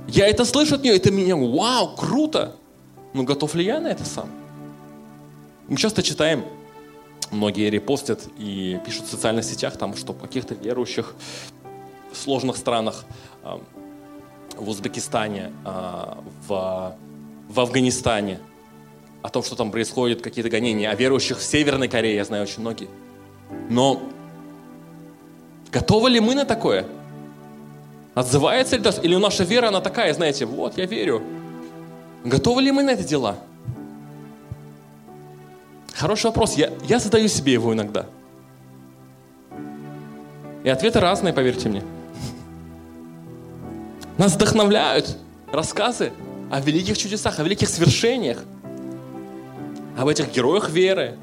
[0.07, 2.55] Я это слышу от нее, это меня, вау, круто.
[3.13, 4.29] Но готов ли я на это сам?
[5.67, 6.43] Мы часто читаем,
[7.31, 11.15] многие репостят и пишут в социальных сетях, там, что в каких-то верующих
[12.11, 13.05] в сложных странах,
[14.55, 16.95] в Узбекистане, а, в,
[17.49, 18.39] в Афганистане,
[19.21, 22.59] о том, что там происходит, какие-то гонения, о верующих в Северной Корее, я знаю очень
[22.59, 22.89] многие.
[23.69, 24.01] Но
[25.71, 26.85] готовы ли мы на такое?
[28.13, 31.23] Отзывается ли Или наша вера, она такая, знаете, вот, я верю.
[32.23, 33.37] Готовы ли мы на эти дела?
[35.95, 36.55] Хороший вопрос.
[36.55, 38.05] Я, я задаю себе его иногда.
[40.63, 41.83] И ответы разные, поверьте мне.
[44.17, 45.17] Нас вдохновляют
[45.51, 46.11] рассказы
[46.51, 48.43] о великих чудесах, о великих свершениях,
[49.97, 51.17] об этих героях веры.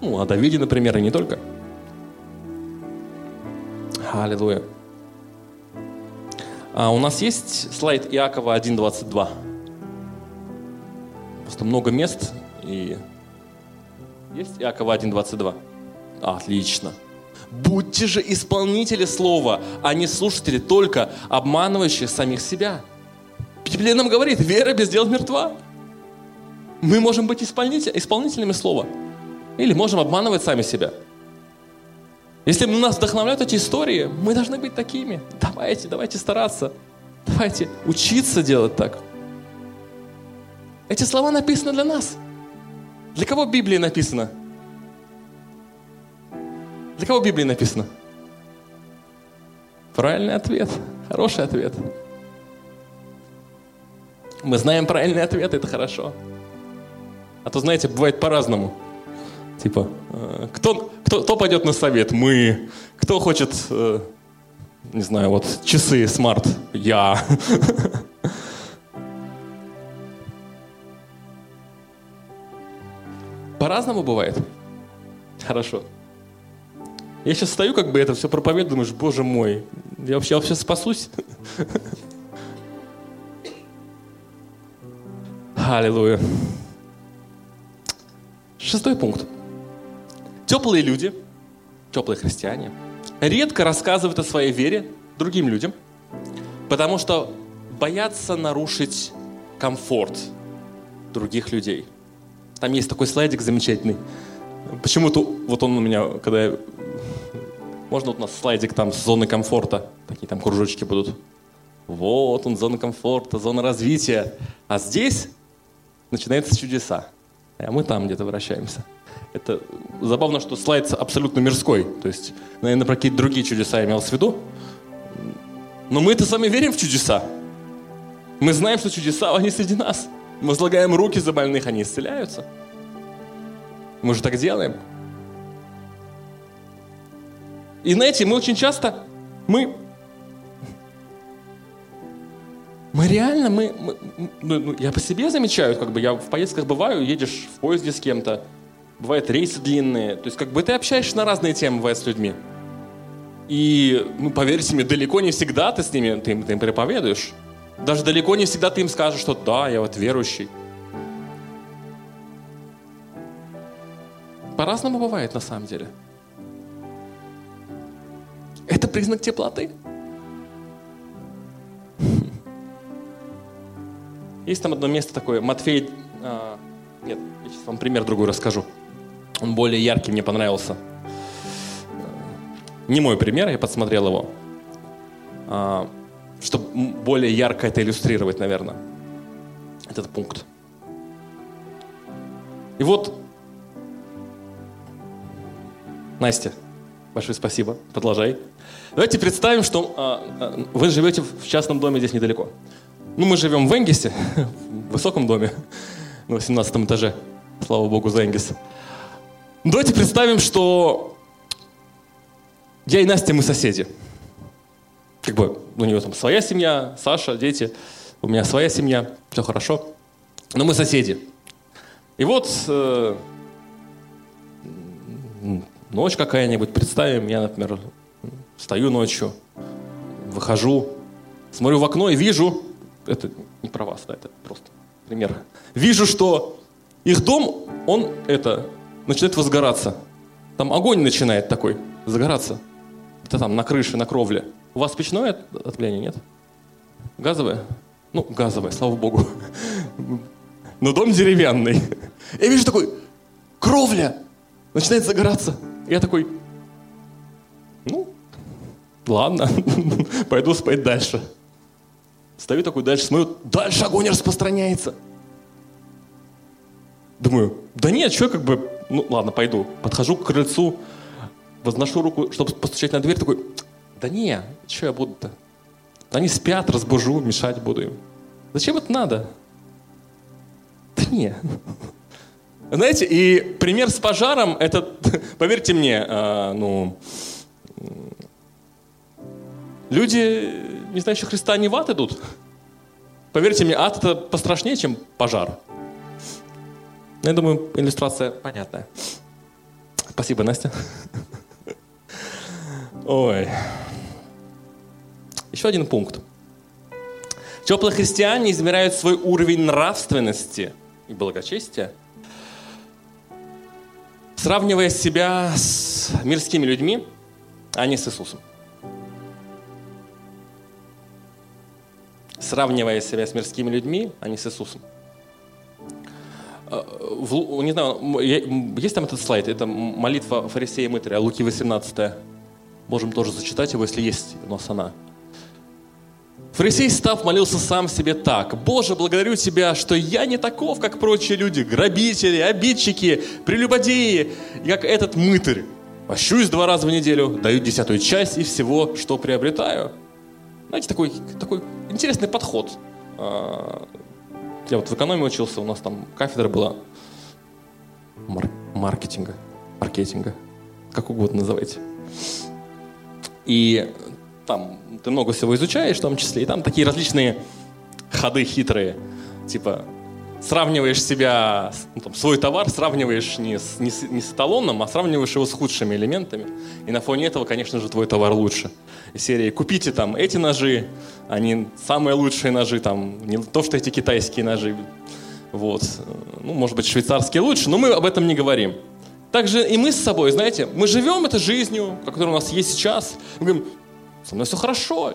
[0.00, 1.38] Ну, о Давиде, например, и не только.
[4.12, 4.62] Аллилуйя.
[6.74, 9.28] А у нас есть слайд Иакова 1.22?
[11.44, 12.32] Просто много мест
[12.62, 12.96] и
[14.34, 15.54] есть Иакова 1.22?
[16.22, 16.92] Отлично.
[17.50, 22.80] Будьте же исполнители слова, а не слушатели, только обманывающие самих себя.
[23.64, 25.52] Библия нам говорит, вера без дел мертва.
[26.80, 28.86] Мы можем быть исполнитель, исполнителями слова.
[29.58, 30.92] Или можем обманывать сами себя.
[32.44, 35.20] Если нас вдохновляют эти истории, мы должны быть такими.
[35.40, 36.72] Давайте, давайте стараться.
[37.26, 38.98] Давайте учиться делать так.
[40.88, 42.16] Эти слова написаны для нас.
[43.14, 44.30] Для кого Библия написана?
[46.98, 47.86] Для кого Библия написана?
[49.94, 50.68] Правильный ответ.
[51.08, 51.74] Хороший ответ.
[54.42, 56.12] Мы знаем правильный ответ, это хорошо.
[57.44, 58.74] А то, знаете, бывает по-разному.
[59.62, 62.12] Типа, э, кто, кто, кто пойдет на совет?
[62.12, 62.68] Мы.
[62.96, 64.00] Кто хочет э,
[64.92, 67.22] не знаю, вот часы смарт, я.
[73.72, 74.36] По-разному бывает.
[75.46, 75.82] Хорошо.
[77.24, 79.64] Я сейчас стою, как бы это все проповедую, думаешь, боже мой,
[80.06, 81.08] я вообще, я вообще спасусь?
[85.56, 86.20] Аллилуйя.
[88.58, 89.24] Шестой пункт.
[90.44, 91.14] Теплые люди,
[91.92, 92.72] теплые христиане,
[93.22, 95.72] редко рассказывают о своей вере другим людям,
[96.68, 97.32] потому что
[97.80, 99.12] боятся нарушить
[99.58, 100.18] комфорт
[101.14, 101.86] других людей.
[102.62, 103.96] Там есть такой слайдик замечательный.
[104.84, 106.56] Почему-то вот он у меня, когда я...
[107.90, 109.86] Можно вот у нас слайдик там с зоны комфорта.
[110.06, 111.16] Такие там кружочки будут.
[111.88, 114.34] Вот он, зона комфорта, зона развития.
[114.68, 115.26] А здесь
[116.12, 117.08] начинаются чудеса.
[117.58, 118.84] А мы там где-то вращаемся.
[119.32, 119.60] Это
[120.00, 121.84] забавно, что слайд абсолютно мирской.
[122.00, 124.36] То есть, наверное, про какие-то другие чудеса я имел в виду.
[125.90, 127.24] Но мы-то сами верим в чудеса.
[128.38, 130.06] Мы знаем, что чудеса, они среди нас.
[130.42, 132.44] Мы возлагаем руки за больных, они исцеляются.
[134.02, 134.74] Мы же так делаем.
[137.84, 139.04] И знаете, мы очень часто,
[139.46, 139.76] мы,
[142.92, 143.96] мы реально, мы, мы
[144.42, 147.92] ну, ну, я по себе замечаю, как бы я в поездках бываю, едешь в поезде
[147.92, 148.44] с кем-то,
[148.98, 152.34] бывают рейсы длинные, то есть как бы ты общаешься на разные темы, бывает, с людьми.
[153.48, 157.32] И, ну, поверьте мне, далеко не всегда ты с ними, ты, ты им проповедуешь.
[157.84, 160.48] Даже далеко не всегда ты им скажешь, что да, я вот верующий.
[164.56, 165.88] По-разному бывает на самом деле.
[168.68, 169.72] Это признак теплоты.
[174.46, 175.90] Есть там одно место такое, Матфей...
[176.22, 176.56] А,
[177.02, 178.64] нет, я сейчас вам пример другой расскажу.
[179.40, 180.76] Он более яркий, мне понравился.
[182.86, 184.26] Не мой пример, я подсмотрел его.
[185.48, 185.90] А,
[186.42, 188.76] чтобы более ярко это иллюстрировать, наверное,
[189.88, 190.44] этот пункт.
[192.78, 193.14] И вот,
[196.18, 196.52] Настя,
[197.14, 198.38] большое спасибо, продолжай.
[198.92, 202.48] Давайте представим, что а, а, вы живете в частном доме здесь недалеко.
[203.16, 205.52] Ну, мы живем в Энгисе, в высоком доме,
[206.28, 207.14] на 18 этаже.
[207.64, 208.52] Слава богу за Энгис.
[209.64, 211.16] Давайте представим, что
[212.86, 213.86] я и Настя, мы соседи
[215.22, 217.72] как бы у нее там своя семья, Саша, дети,
[218.20, 219.88] у меня своя семья, все хорошо.
[220.54, 221.18] Но мы соседи.
[222.18, 223.16] И вот э,
[225.90, 227.78] ночь какая-нибудь, представим, я, например,
[228.58, 229.32] стою ночью,
[230.26, 230.88] выхожу,
[231.52, 232.62] смотрю в окно и вижу,
[233.06, 233.30] это
[233.62, 234.64] не про вас, да, это просто
[235.08, 235.34] пример.
[235.74, 236.58] Вижу, что
[237.04, 238.66] их дом, он это,
[239.06, 239.96] начинает возгораться.
[240.56, 242.58] Там огонь начинает такой загораться.
[243.24, 244.44] Это там на крыше, на кровле.
[244.74, 246.16] У вас печное отопление, нет?
[247.18, 247.64] Газовое?
[248.12, 249.26] Ну, газовое, слава богу.
[250.80, 251.80] Но дом деревянный.
[252.40, 252.90] Я вижу такой,
[253.58, 254.16] кровля
[254.74, 255.56] начинает загораться.
[255.86, 256.26] Я такой,
[257.84, 258.08] ну,
[259.06, 259.48] ладно,
[260.28, 261.22] пойду спать дальше.
[262.36, 264.94] Стою такой дальше, смотрю, дальше огонь распространяется.
[267.20, 269.66] Думаю, да нет, что как бы, ну ладно, пойду.
[269.82, 270.76] Подхожу к крыльцу,
[271.62, 273.38] возношу руку, чтобы постучать на дверь, такой,
[274.02, 275.30] да не, что я буду-то?
[276.10, 277.92] Они спят, разбужу, мешать буду им.
[278.52, 279.30] Зачем это надо?
[280.96, 281.34] Да не.
[282.70, 284.82] Знаете, и пример с пожаром, это,
[285.38, 286.98] поверьте мне, э, ну,
[289.88, 290.52] люди,
[290.92, 292.20] не знающие Христа, не в ад идут.
[293.32, 295.58] Поверьте мне, ад это пострашнее, чем пожар.
[297.22, 298.88] Я думаю, иллюстрация понятная.
[300.10, 300.72] Спасибо, Настя.
[303.04, 303.48] Ой.
[305.50, 306.20] Еще один пункт.
[307.64, 310.72] Теплые христиане измеряют свой уровень нравственности
[311.08, 311.92] и благочестия,
[314.36, 317.06] сравнивая себя с мирскими людьми,
[317.74, 318.40] а не с Иисусом.
[322.38, 324.80] Сравнивая себя с мирскими людьми, а не с Иисусом.
[326.70, 326.82] Э,
[327.62, 328.18] не знаю,
[328.76, 332.31] есть там этот слайд, это молитва фарисея Мытаря, Луки 18.
[332.92, 334.92] Можем тоже зачитать его, если есть у нас она.
[336.52, 338.62] Фарисей, став, молился сам себе так.
[338.64, 344.32] «Боже, благодарю Тебя, что я не таков, как прочие люди, грабители, обидчики, прелюбодеи,
[344.66, 345.64] как этот мытарь.
[346.06, 349.92] Пощусь два раза в неделю, даю десятую часть и всего, что приобретаю».
[350.68, 352.72] Знаете, такой, такой интересный подход.
[353.16, 353.88] А,
[354.68, 356.76] я вот в экономии учился, у нас там кафедра была
[358.28, 359.32] мар- маркетинга,
[359.80, 360.34] маркетинга,
[360.92, 361.80] как угодно называйте.
[363.46, 363.90] И
[364.46, 367.38] там ты много всего изучаешь, в том числе, и там такие различные
[368.10, 368.96] ходы хитрые,
[369.48, 369.84] типа
[370.42, 374.88] сравниваешь себя, ну, там, свой товар сравниваешь не с, не, с, не с эталоном, а
[374.88, 376.46] сравниваешь его с худшими элементами.
[376.86, 378.70] И на фоне этого, конечно же, твой товар лучше.
[379.14, 380.88] Из серии «Купите там эти ножи,
[381.28, 384.76] они самые лучшие ножи, там, не то, что эти китайские ножи».
[385.52, 385.82] Вот.
[386.40, 388.74] Ну, может быть, швейцарские лучше, но мы об этом не говорим.
[389.32, 393.14] Также и мы с собой, знаете, мы живем этой жизнью, которая у нас есть сейчас.
[393.40, 393.66] Мы говорим,
[394.22, 395.14] со мной все хорошо,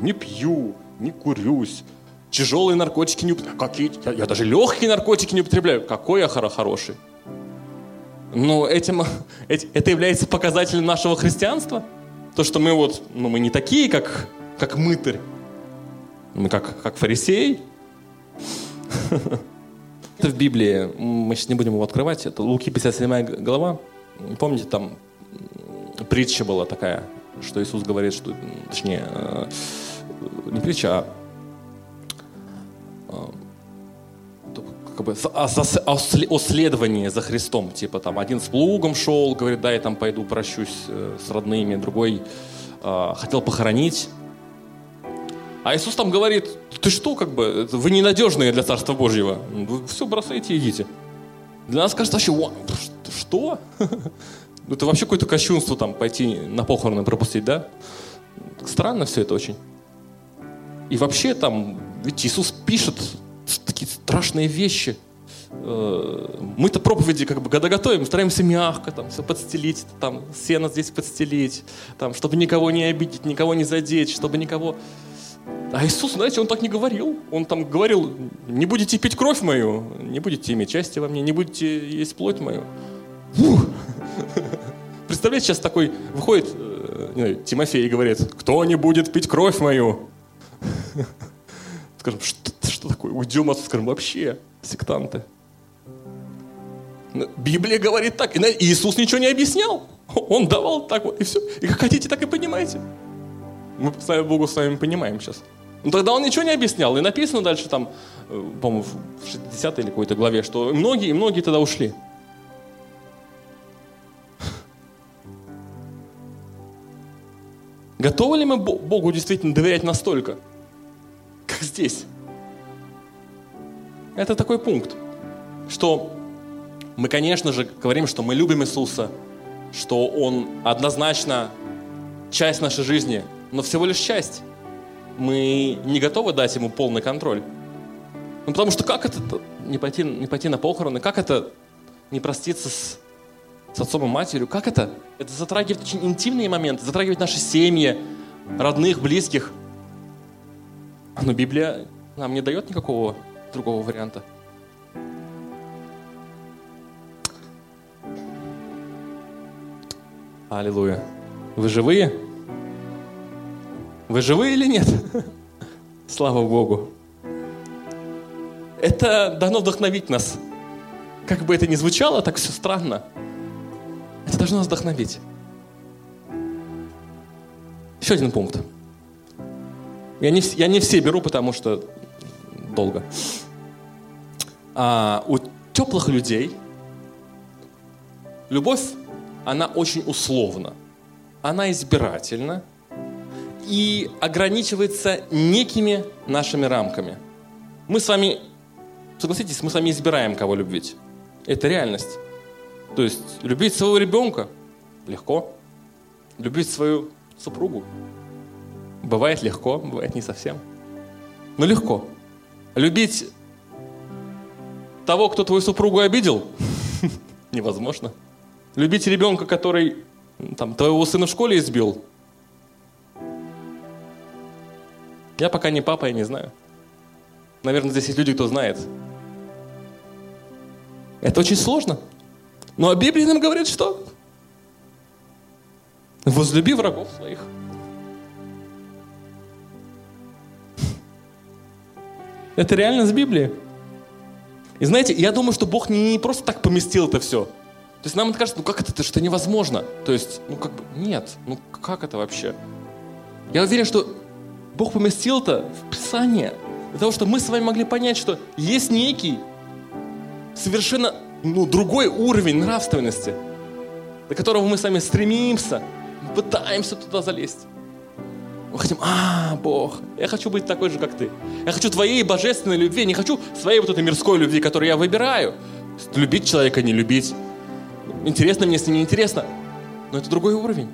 [0.00, 1.82] не пью, не курюсь,
[2.30, 3.58] тяжелые наркотики не употребляю.
[3.58, 3.90] Какие?
[4.04, 5.80] Я, я даже легкие наркотики не употребляю.
[5.86, 6.96] Какой я хороший.
[8.34, 9.02] Но этим,
[9.48, 11.82] это является показателем нашего христианства.
[12.36, 14.28] То, что мы вот, ну мы не такие, как,
[14.58, 15.20] как мытарь.
[16.34, 17.60] Мы как, как фарисей.
[20.18, 23.78] Это в Библии, мы сейчас не будем его открывать, это Луки 57 глава.
[24.38, 24.98] Помните, там
[26.10, 27.04] притча была такая,
[27.40, 28.34] что Иисус говорит, что,
[28.68, 29.48] точнее, э,
[30.50, 31.14] не притча, а
[34.98, 37.70] как бы о, о, о следовании за Христом.
[37.70, 41.76] Типа там один с плугом шел, говорит, да, я там пойду прощусь э, с родными,
[41.76, 42.22] другой
[42.82, 44.08] э, хотел похоронить.
[45.64, 46.48] А Иисус там говорит,
[46.80, 49.38] ты что, как бы, вы ненадежные для Царства Божьего.
[49.52, 50.86] Вы все бросайте и идите.
[51.66, 52.52] Для нас кажется вообще,
[53.16, 53.58] что?
[54.68, 57.68] Ну, это вообще какое-то кощунство там пойти на похороны пропустить, да?
[58.66, 59.56] Странно все это очень.
[60.90, 62.96] И вообще там, ведь Иисус пишет
[63.64, 64.98] такие страшные вещи.
[65.50, 70.90] Э, мы-то проповеди как бы года готовим, стараемся мягко там все подстелить, там сено здесь
[70.90, 71.64] подстелить,
[71.98, 74.76] там, чтобы никого не обидеть, никого не задеть, чтобы никого...
[75.72, 77.18] А Иисус, знаете, Он так не говорил.
[77.30, 78.16] Он там говорил,
[78.46, 82.40] не будете пить кровь мою, не будете иметь части во мне, не будете есть плоть
[82.40, 82.64] мою.
[83.34, 83.66] Фух.
[85.06, 90.08] Представляете, сейчас такой выходит э, знаю, Тимофей и говорит, кто не будет пить кровь мою?
[91.98, 93.12] Скажем, что что такое?
[93.12, 95.22] Уйдем отсюда, скажем, вообще сектанты.
[97.36, 98.36] Библия говорит так.
[98.36, 99.88] И Иисус ничего не объяснял.
[100.14, 101.40] Он давал так вот, и все.
[101.60, 102.80] И как хотите, так и понимаете.
[103.78, 105.42] Мы, слава Богу, с вами понимаем сейчас.
[105.84, 106.96] Но тогда он ничего не объяснял.
[106.96, 107.90] И написано дальше там,
[108.28, 108.84] э, по-моему,
[109.22, 111.94] в 60 или какой-то главе, что многие, и многие тогда ушли.
[117.98, 120.36] Готовы ли мы Богу действительно доверять настолько,
[121.46, 122.06] как здесь?
[124.16, 124.96] Это такой пункт,
[125.68, 126.10] что
[126.96, 129.12] мы, конечно же, говорим, что мы любим Иисуса,
[129.72, 131.50] что Он однозначно
[132.32, 133.22] часть нашей жизни,
[133.52, 134.42] но всего лишь часть.
[135.18, 137.42] Мы не готовы дать Ему полный контроль.
[138.46, 139.18] Ну, потому что как это
[139.66, 141.00] не пойти, не пойти на похороны?
[141.00, 141.50] Как это
[142.10, 142.98] не проститься с,
[143.74, 144.46] с отцом и матерью?
[144.46, 144.90] Как это?
[145.18, 147.98] Это затрагивает очень интимные моменты, затрагивает наши семьи,
[148.58, 149.52] родных, близких.
[151.20, 153.16] Но Библия нам не дает никакого
[153.52, 154.22] другого варианта.
[160.48, 161.02] Аллилуйя.
[161.56, 162.27] Вы живые?
[164.08, 164.88] Вы живые или нет?
[166.08, 166.88] Слава Богу.
[168.80, 170.38] Это должно вдохновить нас.
[171.26, 173.04] Как бы это ни звучало, так все странно.
[174.26, 175.18] Это должно нас вдохновить.
[178.00, 178.62] Еще один пункт.
[180.20, 181.84] Я не, я не все беру, потому что
[182.74, 183.02] долго.
[184.74, 185.38] А, у
[185.74, 186.50] теплых людей
[188.48, 188.80] любовь,
[189.44, 190.72] она очень условна.
[191.42, 192.62] Она избирательна
[193.68, 197.18] и ограничивается некими нашими рамками.
[197.86, 198.40] Мы с вами,
[199.18, 200.96] согласитесь, мы с вами избираем, кого любить.
[201.46, 202.18] Это реальность.
[202.96, 204.48] То есть любить своего ребенка
[205.06, 205.52] легко.
[206.38, 207.84] Любить свою супругу
[209.02, 210.58] бывает легко, бывает не совсем.
[211.56, 212.04] Но легко.
[212.74, 213.26] Любить
[215.06, 216.46] того, кто твою супругу обидел,
[217.52, 218.12] невозможно.
[218.76, 220.04] Любить ребенка, который
[220.56, 222.04] там, твоего сына в школе избил,
[225.38, 226.52] я пока не папа, я не знаю.
[227.62, 228.78] Наверное, здесь есть люди, кто знает.
[231.20, 231.98] Это очень сложно.
[232.76, 234.04] Но Библия нам говорит, что
[236.24, 237.40] возлюби врагов своих.
[242.56, 243.52] Это реально с Библии.
[244.80, 247.44] И знаете, я думаю, что Бог не просто так поместил это все.
[247.44, 249.84] То есть нам это кажется, ну как это, это что невозможно.
[250.04, 252.54] То есть, ну как бы, нет, ну как это вообще?
[253.52, 254.06] Я уверен, что
[254.78, 256.54] Бог поместил это в Писание,
[256.92, 259.40] для того, чтобы мы с вами могли понять, что есть некий
[260.54, 263.34] совершенно ну, другой уровень нравственности,
[264.28, 265.82] до которого мы с вами стремимся,
[266.36, 267.66] пытаемся туда залезть.
[268.72, 271.28] Мы хотим, а, Бог, я хочу быть такой же, как ты.
[271.66, 275.54] Я хочу твоей божественной любви, не хочу своей вот этой мирской любви, которую я выбираю.
[276.14, 277.34] Любить человека, не любить.
[278.24, 279.44] Интересно мне, если не интересно.
[280.12, 280.88] Но это другой уровень.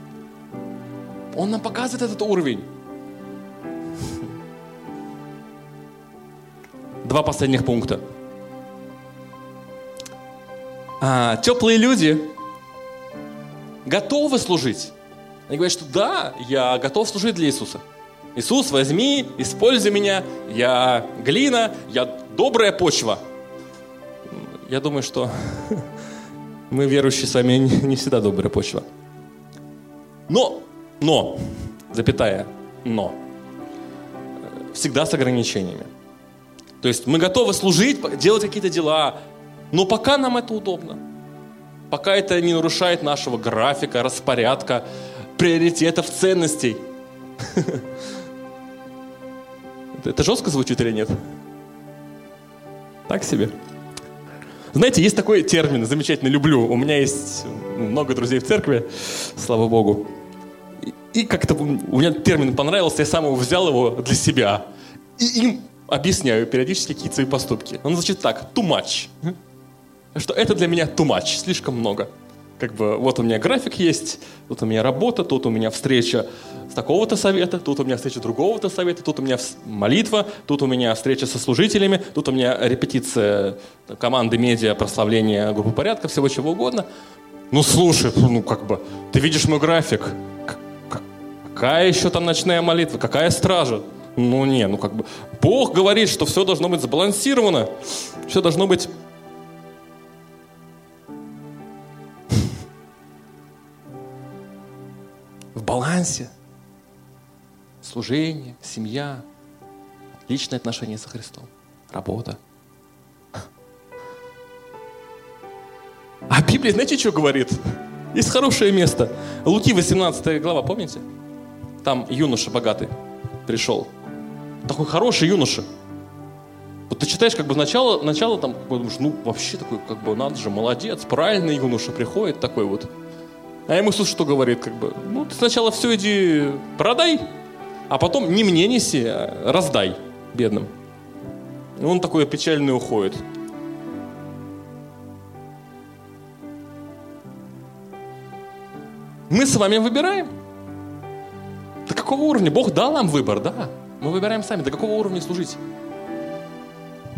[1.37, 2.65] Он нам показывает этот уровень.
[7.05, 8.01] Два последних пункта.
[11.01, 12.19] А, теплые люди
[13.85, 14.93] готовы служить.
[15.49, 17.81] Они говорят, что да, я готов служить для Иисуса.
[18.37, 23.19] Иисус, возьми, используй меня, я глина, я добрая почва.
[24.71, 25.31] Я думаю, что
[26.71, 28.83] мы, верующие, с вами не всегда добрая почва.
[30.29, 30.63] Но,
[31.01, 31.39] но,
[31.93, 32.47] запятая,
[32.85, 33.15] но,
[34.73, 35.85] всегда с ограничениями.
[36.85, 39.17] То есть мы готовы служить, делать какие-то дела,
[39.73, 40.99] но пока нам это удобно,
[41.89, 44.85] пока это не нарушает нашего графика, распорядка,
[45.39, 46.77] приоритетов, ценностей.
[50.05, 51.09] Это жестко звучит или нет?
[53.09, 53.49] Так себе.
[54.75, 56.67] Знаете, есть такой термин, замечательно люблю.
[56.67, 57.47] У меня есть
[57.79, 58.87] много друзей в церкви,
[59.39, 60.07] слава Богу.
[61.15, 64.67] И как-то у меня термин понравился, я сам его взял его для себя.
[65.19, 67.81] И им объясняю периодически какие-то свои поступки.
[67.83, 69.09] Он звучит так, too much.
[70.17, 72.09] Что это для меня too much, слишком много
[72.59, 76.27] как бы вот у меня график есть, тут у меня работа, тут у меня встреча
[76.71, 80.67] с такого-то совета, тут у меня встреча другого-то совета, тут у меня молитва, тут у
[80.67, 83.59] меня встреча со служителями, тут у меня репетиция
[83.99, 86.87] команды медиа, прославление группы порядка, всего чего угодно.
[87.51, 88.81] Ну слушай, ну как бы,
[89.13, 90.09] ты видишь мой график,
[91.55, 93.83] какая еще там ночная молитва, какая стража?
[94.17, 95.05] Ну не, ну как бы,
[95.43, 97.69] Бог говорит, что все должно быть сбалансировано,
[98.29, 98.89] все должно быть
[105.65, 106.31] балансе.
[107.83, 109.23] Служение, семья,
[110.29, 111.45] личные отношения со Христом,
[111.91, 112.39] работа.
[116.31, 117.51] А Библия, знаете, что говорит?
[118.15, 119.13] Есть хорошее место.
[119.45, 121.01] Луки 18 глава, помните?
[121.85, 122.89] Там юноша богатый
[123.47, 123.87] пришел.
[124.69, 125.63] Такой хороший юноша.
[126.89, 130.37] Вот ты читаешь как бы начало, начало там, думаешь, ну вообще такой, как бы, надо
[130.37, 132.89] же, молодец, правильный юноша приходит такой вот.
[133.67, 134.61] А ему Иисус что говорит?
[134.61, 137.21] Как бы, ну, ты сначала все иди продай,
[137.89, 139.97] а потом не мне неси, а раздай
[140.35, 140.69] бедным.
[141.81, 143.15] И он такой печальный уходит.
[149.31, 150.29] Мы с вами выбираем.
[151.89, 152.51] До какого уровня?
[152.51, 153.69] Бог дал нам выбор, да.
[154.05, 155.57] Мы выбираем сами, до какого уровня служить.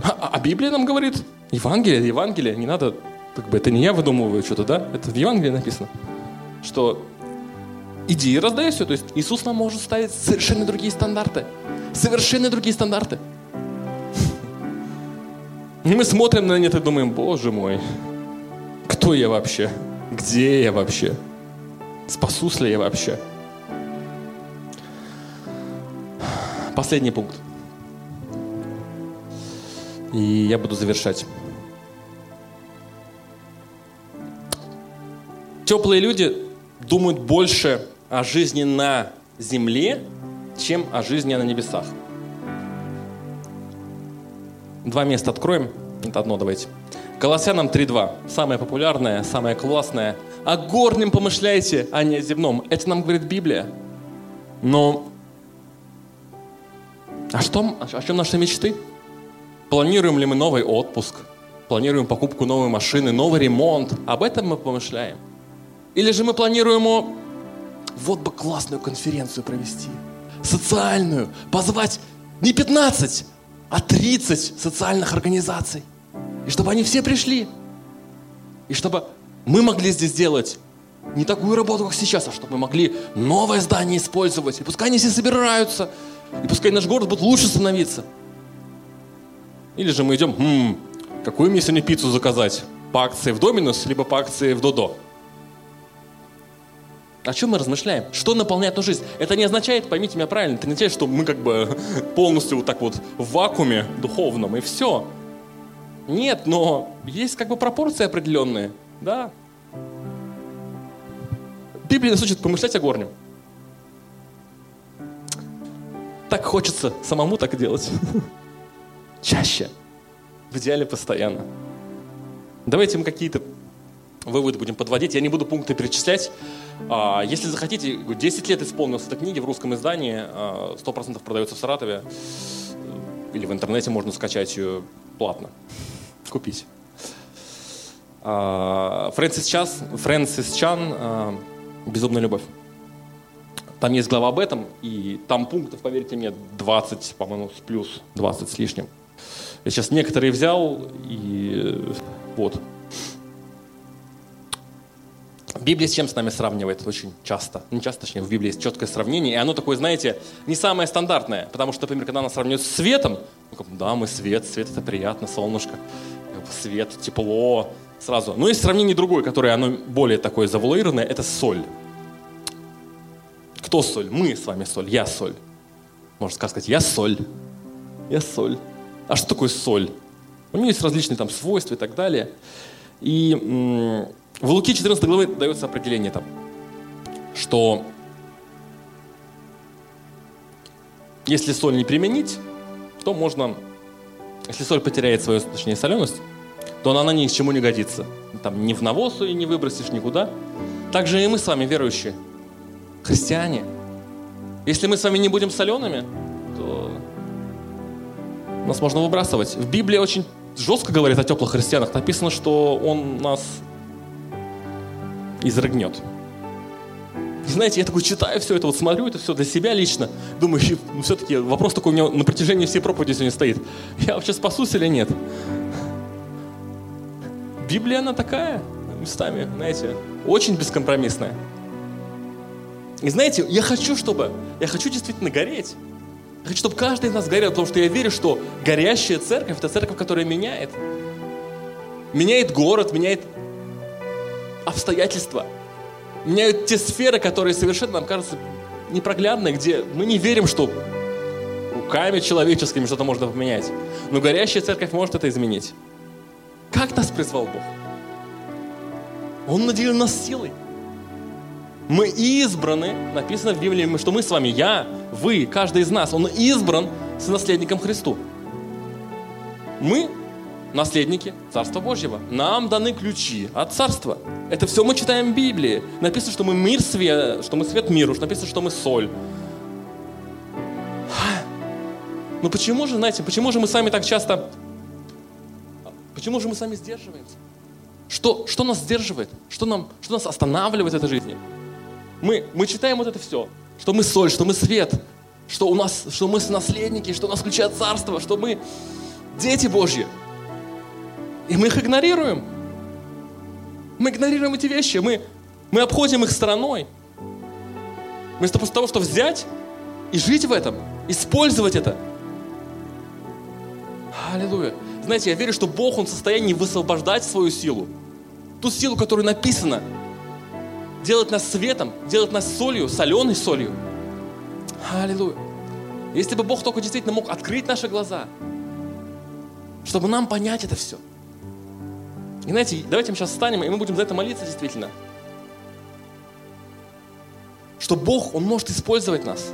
[0.03, 2.95] А, а Библия нам говорит, Евангелие, Евангелие, не надо,
[3.34, 4.89] как бы это не я выдумываю что-то, да?
[4.95, 5.89] Это в Евангелии написано
[6.66, 7.03] что
[8.09, 8.84] иди и раздай все.
[8.84, 11.45] То есть Иисус нам может ставить совершенно другие стандарты.
[11.95, 13.18] Совершенно другие стандарты.
[15.84, 17.80] И мы смотрим на это и думаем, боже мой,
[18.89, 19.70] кто я вообще?
[20.11, 21.14] Где я вообще?
[22.09, 23.18] Спасусь ли я вообще?
[26.77, 27.35] Последний пункт.
[30.12, 31.24] И я буду завершать.
[35.64, 36.37] Теплые люди
[36.87, 40.05] думают больше о жизни на земле,
[40.59, 41.87] чем о жизни на небесах.
[44.85, 45.70] Два места откроем.
[46.05, 46.68] Это одно давайте.
[47.18, 48.29] Колоссянам 3.2.
[48.29, 50.14] Самое популярное, самое классное.
[50.45, 52.64] О горнем помышляйте, а не о земном.
[52.68, 53.66] Это нам говорит Библия.
[54.62, 55.07] Но
[57.33, 58.74] а что, о чем наши мечты?
[59.70, 61.14] Планируем ли мы новый отпуск?
[61.68, 63.93] Планируем покупку новой машины, новый ремонт?
[64.07, 65.16] Об этом мы помышляем.
[65.95, 67.16] Или же мы планируем
[67.97, 69.89] вот бы классную конференцию провести,
[70.43, 71.99] социальную, позвать
[72.41, 73.24] не 15,
[73.70, 75.83] а 30 социальных организаций.
[76.47, 77.49] И чтобы они все пришли.
[78.68, 79.05] И чтобы
[79.47, 80.59] мы могли здесь делать
[81.14, 84.61] не такую работу, как сейчас, а чтобы мы могли новое здание использовать.
[84.61, 85.91] И пускай они все собираются.
[86.45, 88.05] И пускай наш город будет лучше становиться.
[89.77, 90.79] Или же мы идем, хм,
[91.24, 92.64] какую мне сегодня пиццу заказать?
[92.93, 94.97] По акции в Доминус, либо по акции в Додо?
[97.24, 98.05] О чем мы размышляем?
[98.12, 99.05] Что наполняет нашу жизнь?
[99.18, 101.77] Это не означает, поймите меня правильно, это не означает, что мы как бы
[102.14, 105.07] полностью вот так вот в вакууме духовном и все.
[106.07, 108.70] Нет, но есть как бы пропорции определенные,
[109.01, 109.31] да.
[111.89, 113.09] Библия нас учит помышлять о горнем.
[116.29, 117.91] Так хочется самому так делать.
[119.22, 119.70] Чаще.
[120.51, 121.45] В идеале постоянно.
[122.66, 123.43] Давайте мы какие-то
[124.24, 125.14] выводы будем подводить.
[125.14, 126.33] Я не буду пункты перечислять.
[126.91, 130.24] А, если захотите, 10 лет исполнилось этой книги в русском издании,
[130.77, 132.03] 100% продается в Саратове,
[133.33, 134.83] или в интернете можно скачать ее
[135.18, 135.51] платно,
[136.29, 136.66] купить.
[138.22, 141.39] А, Фрэнсис, Час, Фрэнсис Чан
[141.87, 142.43] «Безумная любовь».
[143.81, 148.49] Там есть глава об этом, и там пунктов, поверьте мне, 20, по-моему, с плюс 20
[148.49, 148.89] с лишним.
[149.64, 151.93] Я сейчас некоторые взял, и
[152.37, 152.61] вот.
[155.61, 157.64] Библия с чем с нами сравнивает очень часто?
[157.70, 160.16] Не часто, точнее, в Библии есть четкое сравнение, и оно такое, знаете,
[160.47, 161.49] не самое стандартное.
[161.51, 163.18] Потому что, например, когда нас сравнивают с светом,
[163.51, 165.74] ну, да, мы свет, свет это приятно, солнышко,
[166.62, 168.35] свет, тепло, сразу.
[168.37, 171.62] Но есть сравнение другое, которое оно более такое завуалированное, это соль.
[173.77, 174.09] Кто соль?
[174.09, 175.35] Мы с вами соль, я соль.
[176.18, 177.18] Можно сказать, я соль.
[178.09, 178.57] Я соль.
[179.07, 179.91] А что такое соль?
[180.55, 182.31] У нее есть различные там свойства и так далее.
[183.03, 183.35] И
[184.41, 186.24] в Луки 14 главы дается определение там,
[187.35, 187.83] что
[191.27, 192.39] если соль не применить,
[193.05, 193.57] то можно,
[194.49, 196.16] если соль потеряет свою, точнее, соленость,
[196.83, 198.07] то она ни к чему не годится.
[198.43, 200.31] Там ни в навоз ее не выбросишь никуда.
[200.93, 202.14] Также и мы с вами, верующие,
[203.07, 203.65] христиане.
[204.67, 206.05] Если мы с вами не будем солеными,
[206.57, 206.91] то
[208.67, 209.57] нас можно выбрасывать.
[209.57, 210.25] В Библии очень
[210.57, 211.95] жестко говорит о теплых христианах.
[211.95, 213.43] Написано, что он нас
[215.43, 216.03] изрыгнет.
[217.47, 220.09] И знаете, я такой читаю все это, вот смотрю это все для себя лично,
[220.41, 220.61] думаю,
[220.93, 223.63] ну, все-таки вопрос такой у меня на протяжении всей проповеди сегодня стоит.
[224.01, 225.09] Я вообще спасусь или нет?
[227.71, 228.61] Библия, она такая,
[229.01, 229.95] местами, знаете,
[230.27, 231.35] очень бескомпромиссная.
[233.03, 235.75] И знаете, я хочу, чтобы, я хочу действительно гореть.
[236.43, 239.69] Я хочу, чтобы каждый из нас горел, потому что я верю, что горящая церковь– это
[239.69, 240.71] церковь, которая меняет.
[242.13, 243.23] Меняет город, меняет
[244.65, 245.47] обстоятельства.
[246.25, 248.39] Меняют те сферы, которые совершенно нам кажутся
[248.91, 250.71] непроглядны, где мы не верим, что
[251.75, 253.71] руками человеческими что-то можно поменять.
[254.11, 255.75] Но горящая церковь может это изменить.
[256.73, 257.63] Как нас призвал Бог?
[259.49, 260.51] Он наделил нас силой.
[261.89, 266.26] Мы избраны, написано в Библии, что мы с вами, я, вы, каждый из нас, он
[266.26, 268.18] избран с наследником Христу.
[269.80, 270.11] Мы
[270.72, 272.20] наследники Царства Божьего.
[272.30, 274.18] Нам даны ключи от Царства.
[274.51, 275.82] Это все мы читаем в Библии.
[276.01, 279.09] Написано, что мы мир свет, что мы свет миру, что написано, что мы соль.
[282.43, 284.51] Ну почему же, знаете, почему же мы сами так часто,
[286.14, 287.34] почему же мы сами сдерживаемся?
[288.09, 289.28] Что, что нас сдерживает?
[289.49, 291.37] Что, нам, что нас останавливает в этой жизни?
[292.23, 293.49] Мы, мы читаем вот это все,
[293.79, 294.95] что мы соль, что мы свет,
[295.49, 298.59] что, у нас, что мы наследники, что у нас ключи от царства, что мы
[299.39, 300.07] дети Божьи.
[301.49, 302.45] И мы их игнорируем.
[303.99, 305.21] Мы игнорируем эти вещи, мы,
[305.71, 306.87] мы обходим их стороной.
[308.39, 309.47] Вместо того, чтобы взять
[310.12, 310.77] и жить в этом,
[311.09, 311.97] использовать это.
[314.33, 314.75] Аллилуйя.
[315.05, 317.87] Знаете, я верю, что Бог, Он в состоянии высвобождать свою силу.
[318.61, 319.83] Ту силу, которая написана–
[321.05, 323.73] делать нас светом, делать нас солью, соленой солью.
[324.93, 325.37] Аллилуйя.
[326.15, 328.27] Если бы Бог только действительно мог открыть наши глаза,
[329.85, 330.97] чтобы нам понять это все.
[332.47, 334.89] И знаете, давайте мы сейчас встанем, и мы будем за это молиться действительно.
[337.79, 339.53] Что Бог, Он может использовать нас.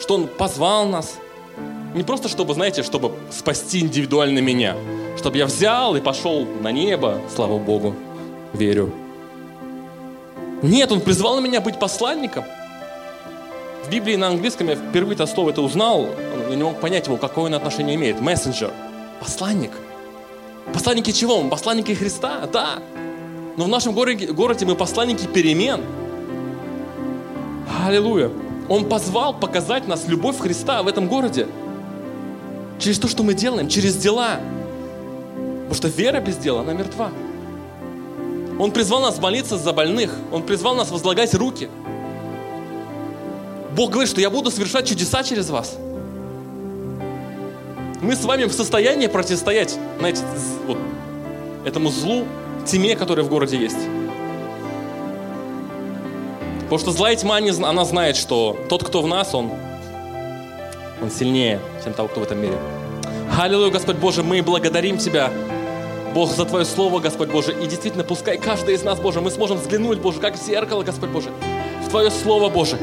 [0.00, 1.16] Что Он позвал нас.
[1.94, 4.76] Не просто, чтобы, знаете, чтобы спасти индивидуально меня.
[5.16, 7.96] Чтобы я взял и пошел на небо, слава Богу,
[8.52, 8.92] верю.
[10.62, 12.44] Нет, он призвал меня быть посланником.
[13.84, 16.08] В Библии на английском я впервые это слово это узнал,
[16.50, 18.20] я не мог понять его, какое он отношение имеет.
[18.20, 18.72] Мессенджер,
[19.20, 19.70] посланник.
[20.72, 21.40] Посланники чего?
[21.40, 22.80] Мы посланники Христа, да.
[23.56, 25.80] Но в нашем городе, городе мы посланники перемен.
[27.86, 28.30] Аллилуйя.
[28.68, 31.46] Он позвал показать нас любовь Христа в этом городе.
[32.78, 34.40] Через то, что мы делаем, через дела.
[35.68, 37.10] Потому что вера без дела, она мертва.
[38.58, 40.12] Он призвал нас молиться за больных.
[40.32, 41.68] Он призвал нас возлагать руки.
[43.74, 45.76] Бог говорит, что я буду совершать чудеса через вас.
[48.00, 50.22] Мы с вами в состоянии противостоять, знаете,
[50.66, 50.78] вот,
[51.64, 52.24] этому злу,
[52.66, 53.78] тьме, которая в городе есть.
[56.62, 59.50] Потому что злая тьма, она знает, что тот, кто в нас, он,
[61.00, 62.58] он сильнее, чем того, кто в этом мире.
[63.38, 65.30] Аллилуйя, Господь Боже, мы благодарим Тебя
[66.14, 67.52] Бог, за Твое Слово, Господь Боже.
[67.52, 71.10] И действительно, пускай каждый из нас, Боже, мы сможем взглянуть, Боже, как в зеркало, Господь
[71.10, 71.30] Боже,
[71.84, 72.78] в Твое Слово, Боже.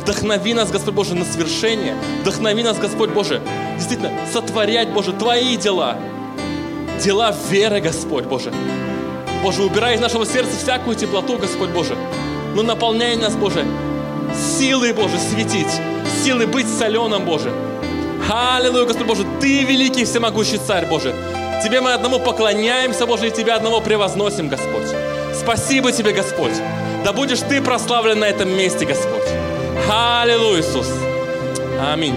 [0.00, 1.96] Вдохнови нас, Господь Боже, на свершение.
[2.22, 3.40] Вдохнови нас, Господь Боже,
[3.76, 5.98] действительно, сотворять, Боже, Твои дела.
[7.02, 8.52] Дела веры, Господь Боже.
[9.42, 11.96] Боже, убирай из нашего сердца всякую теплоту, Господь Боже.
[12.54, 13.64] но наполняй нас, Боже,
[14.58, 15.80] силой, Боже, светить,
[16.24, 17.52] силой быть соленым, Боже.
[18.30, 21.14] Аллилуйя, Господь Боже, Ты великий всемогущий Царь, Боже.
[21.62, 24.88] Тебе мы одному поклоняемся, Боже, и Тебя одного превозносим, Господь.
[25.34, 26.54] Спасибо Тебе, Господь.
[27.04, 29.28] Да будешь Ты прославлен на этом месте, Господь.
[29.90, 30.88] Аллилуйя, Иисус.
[31.80, 32.16] Аминь.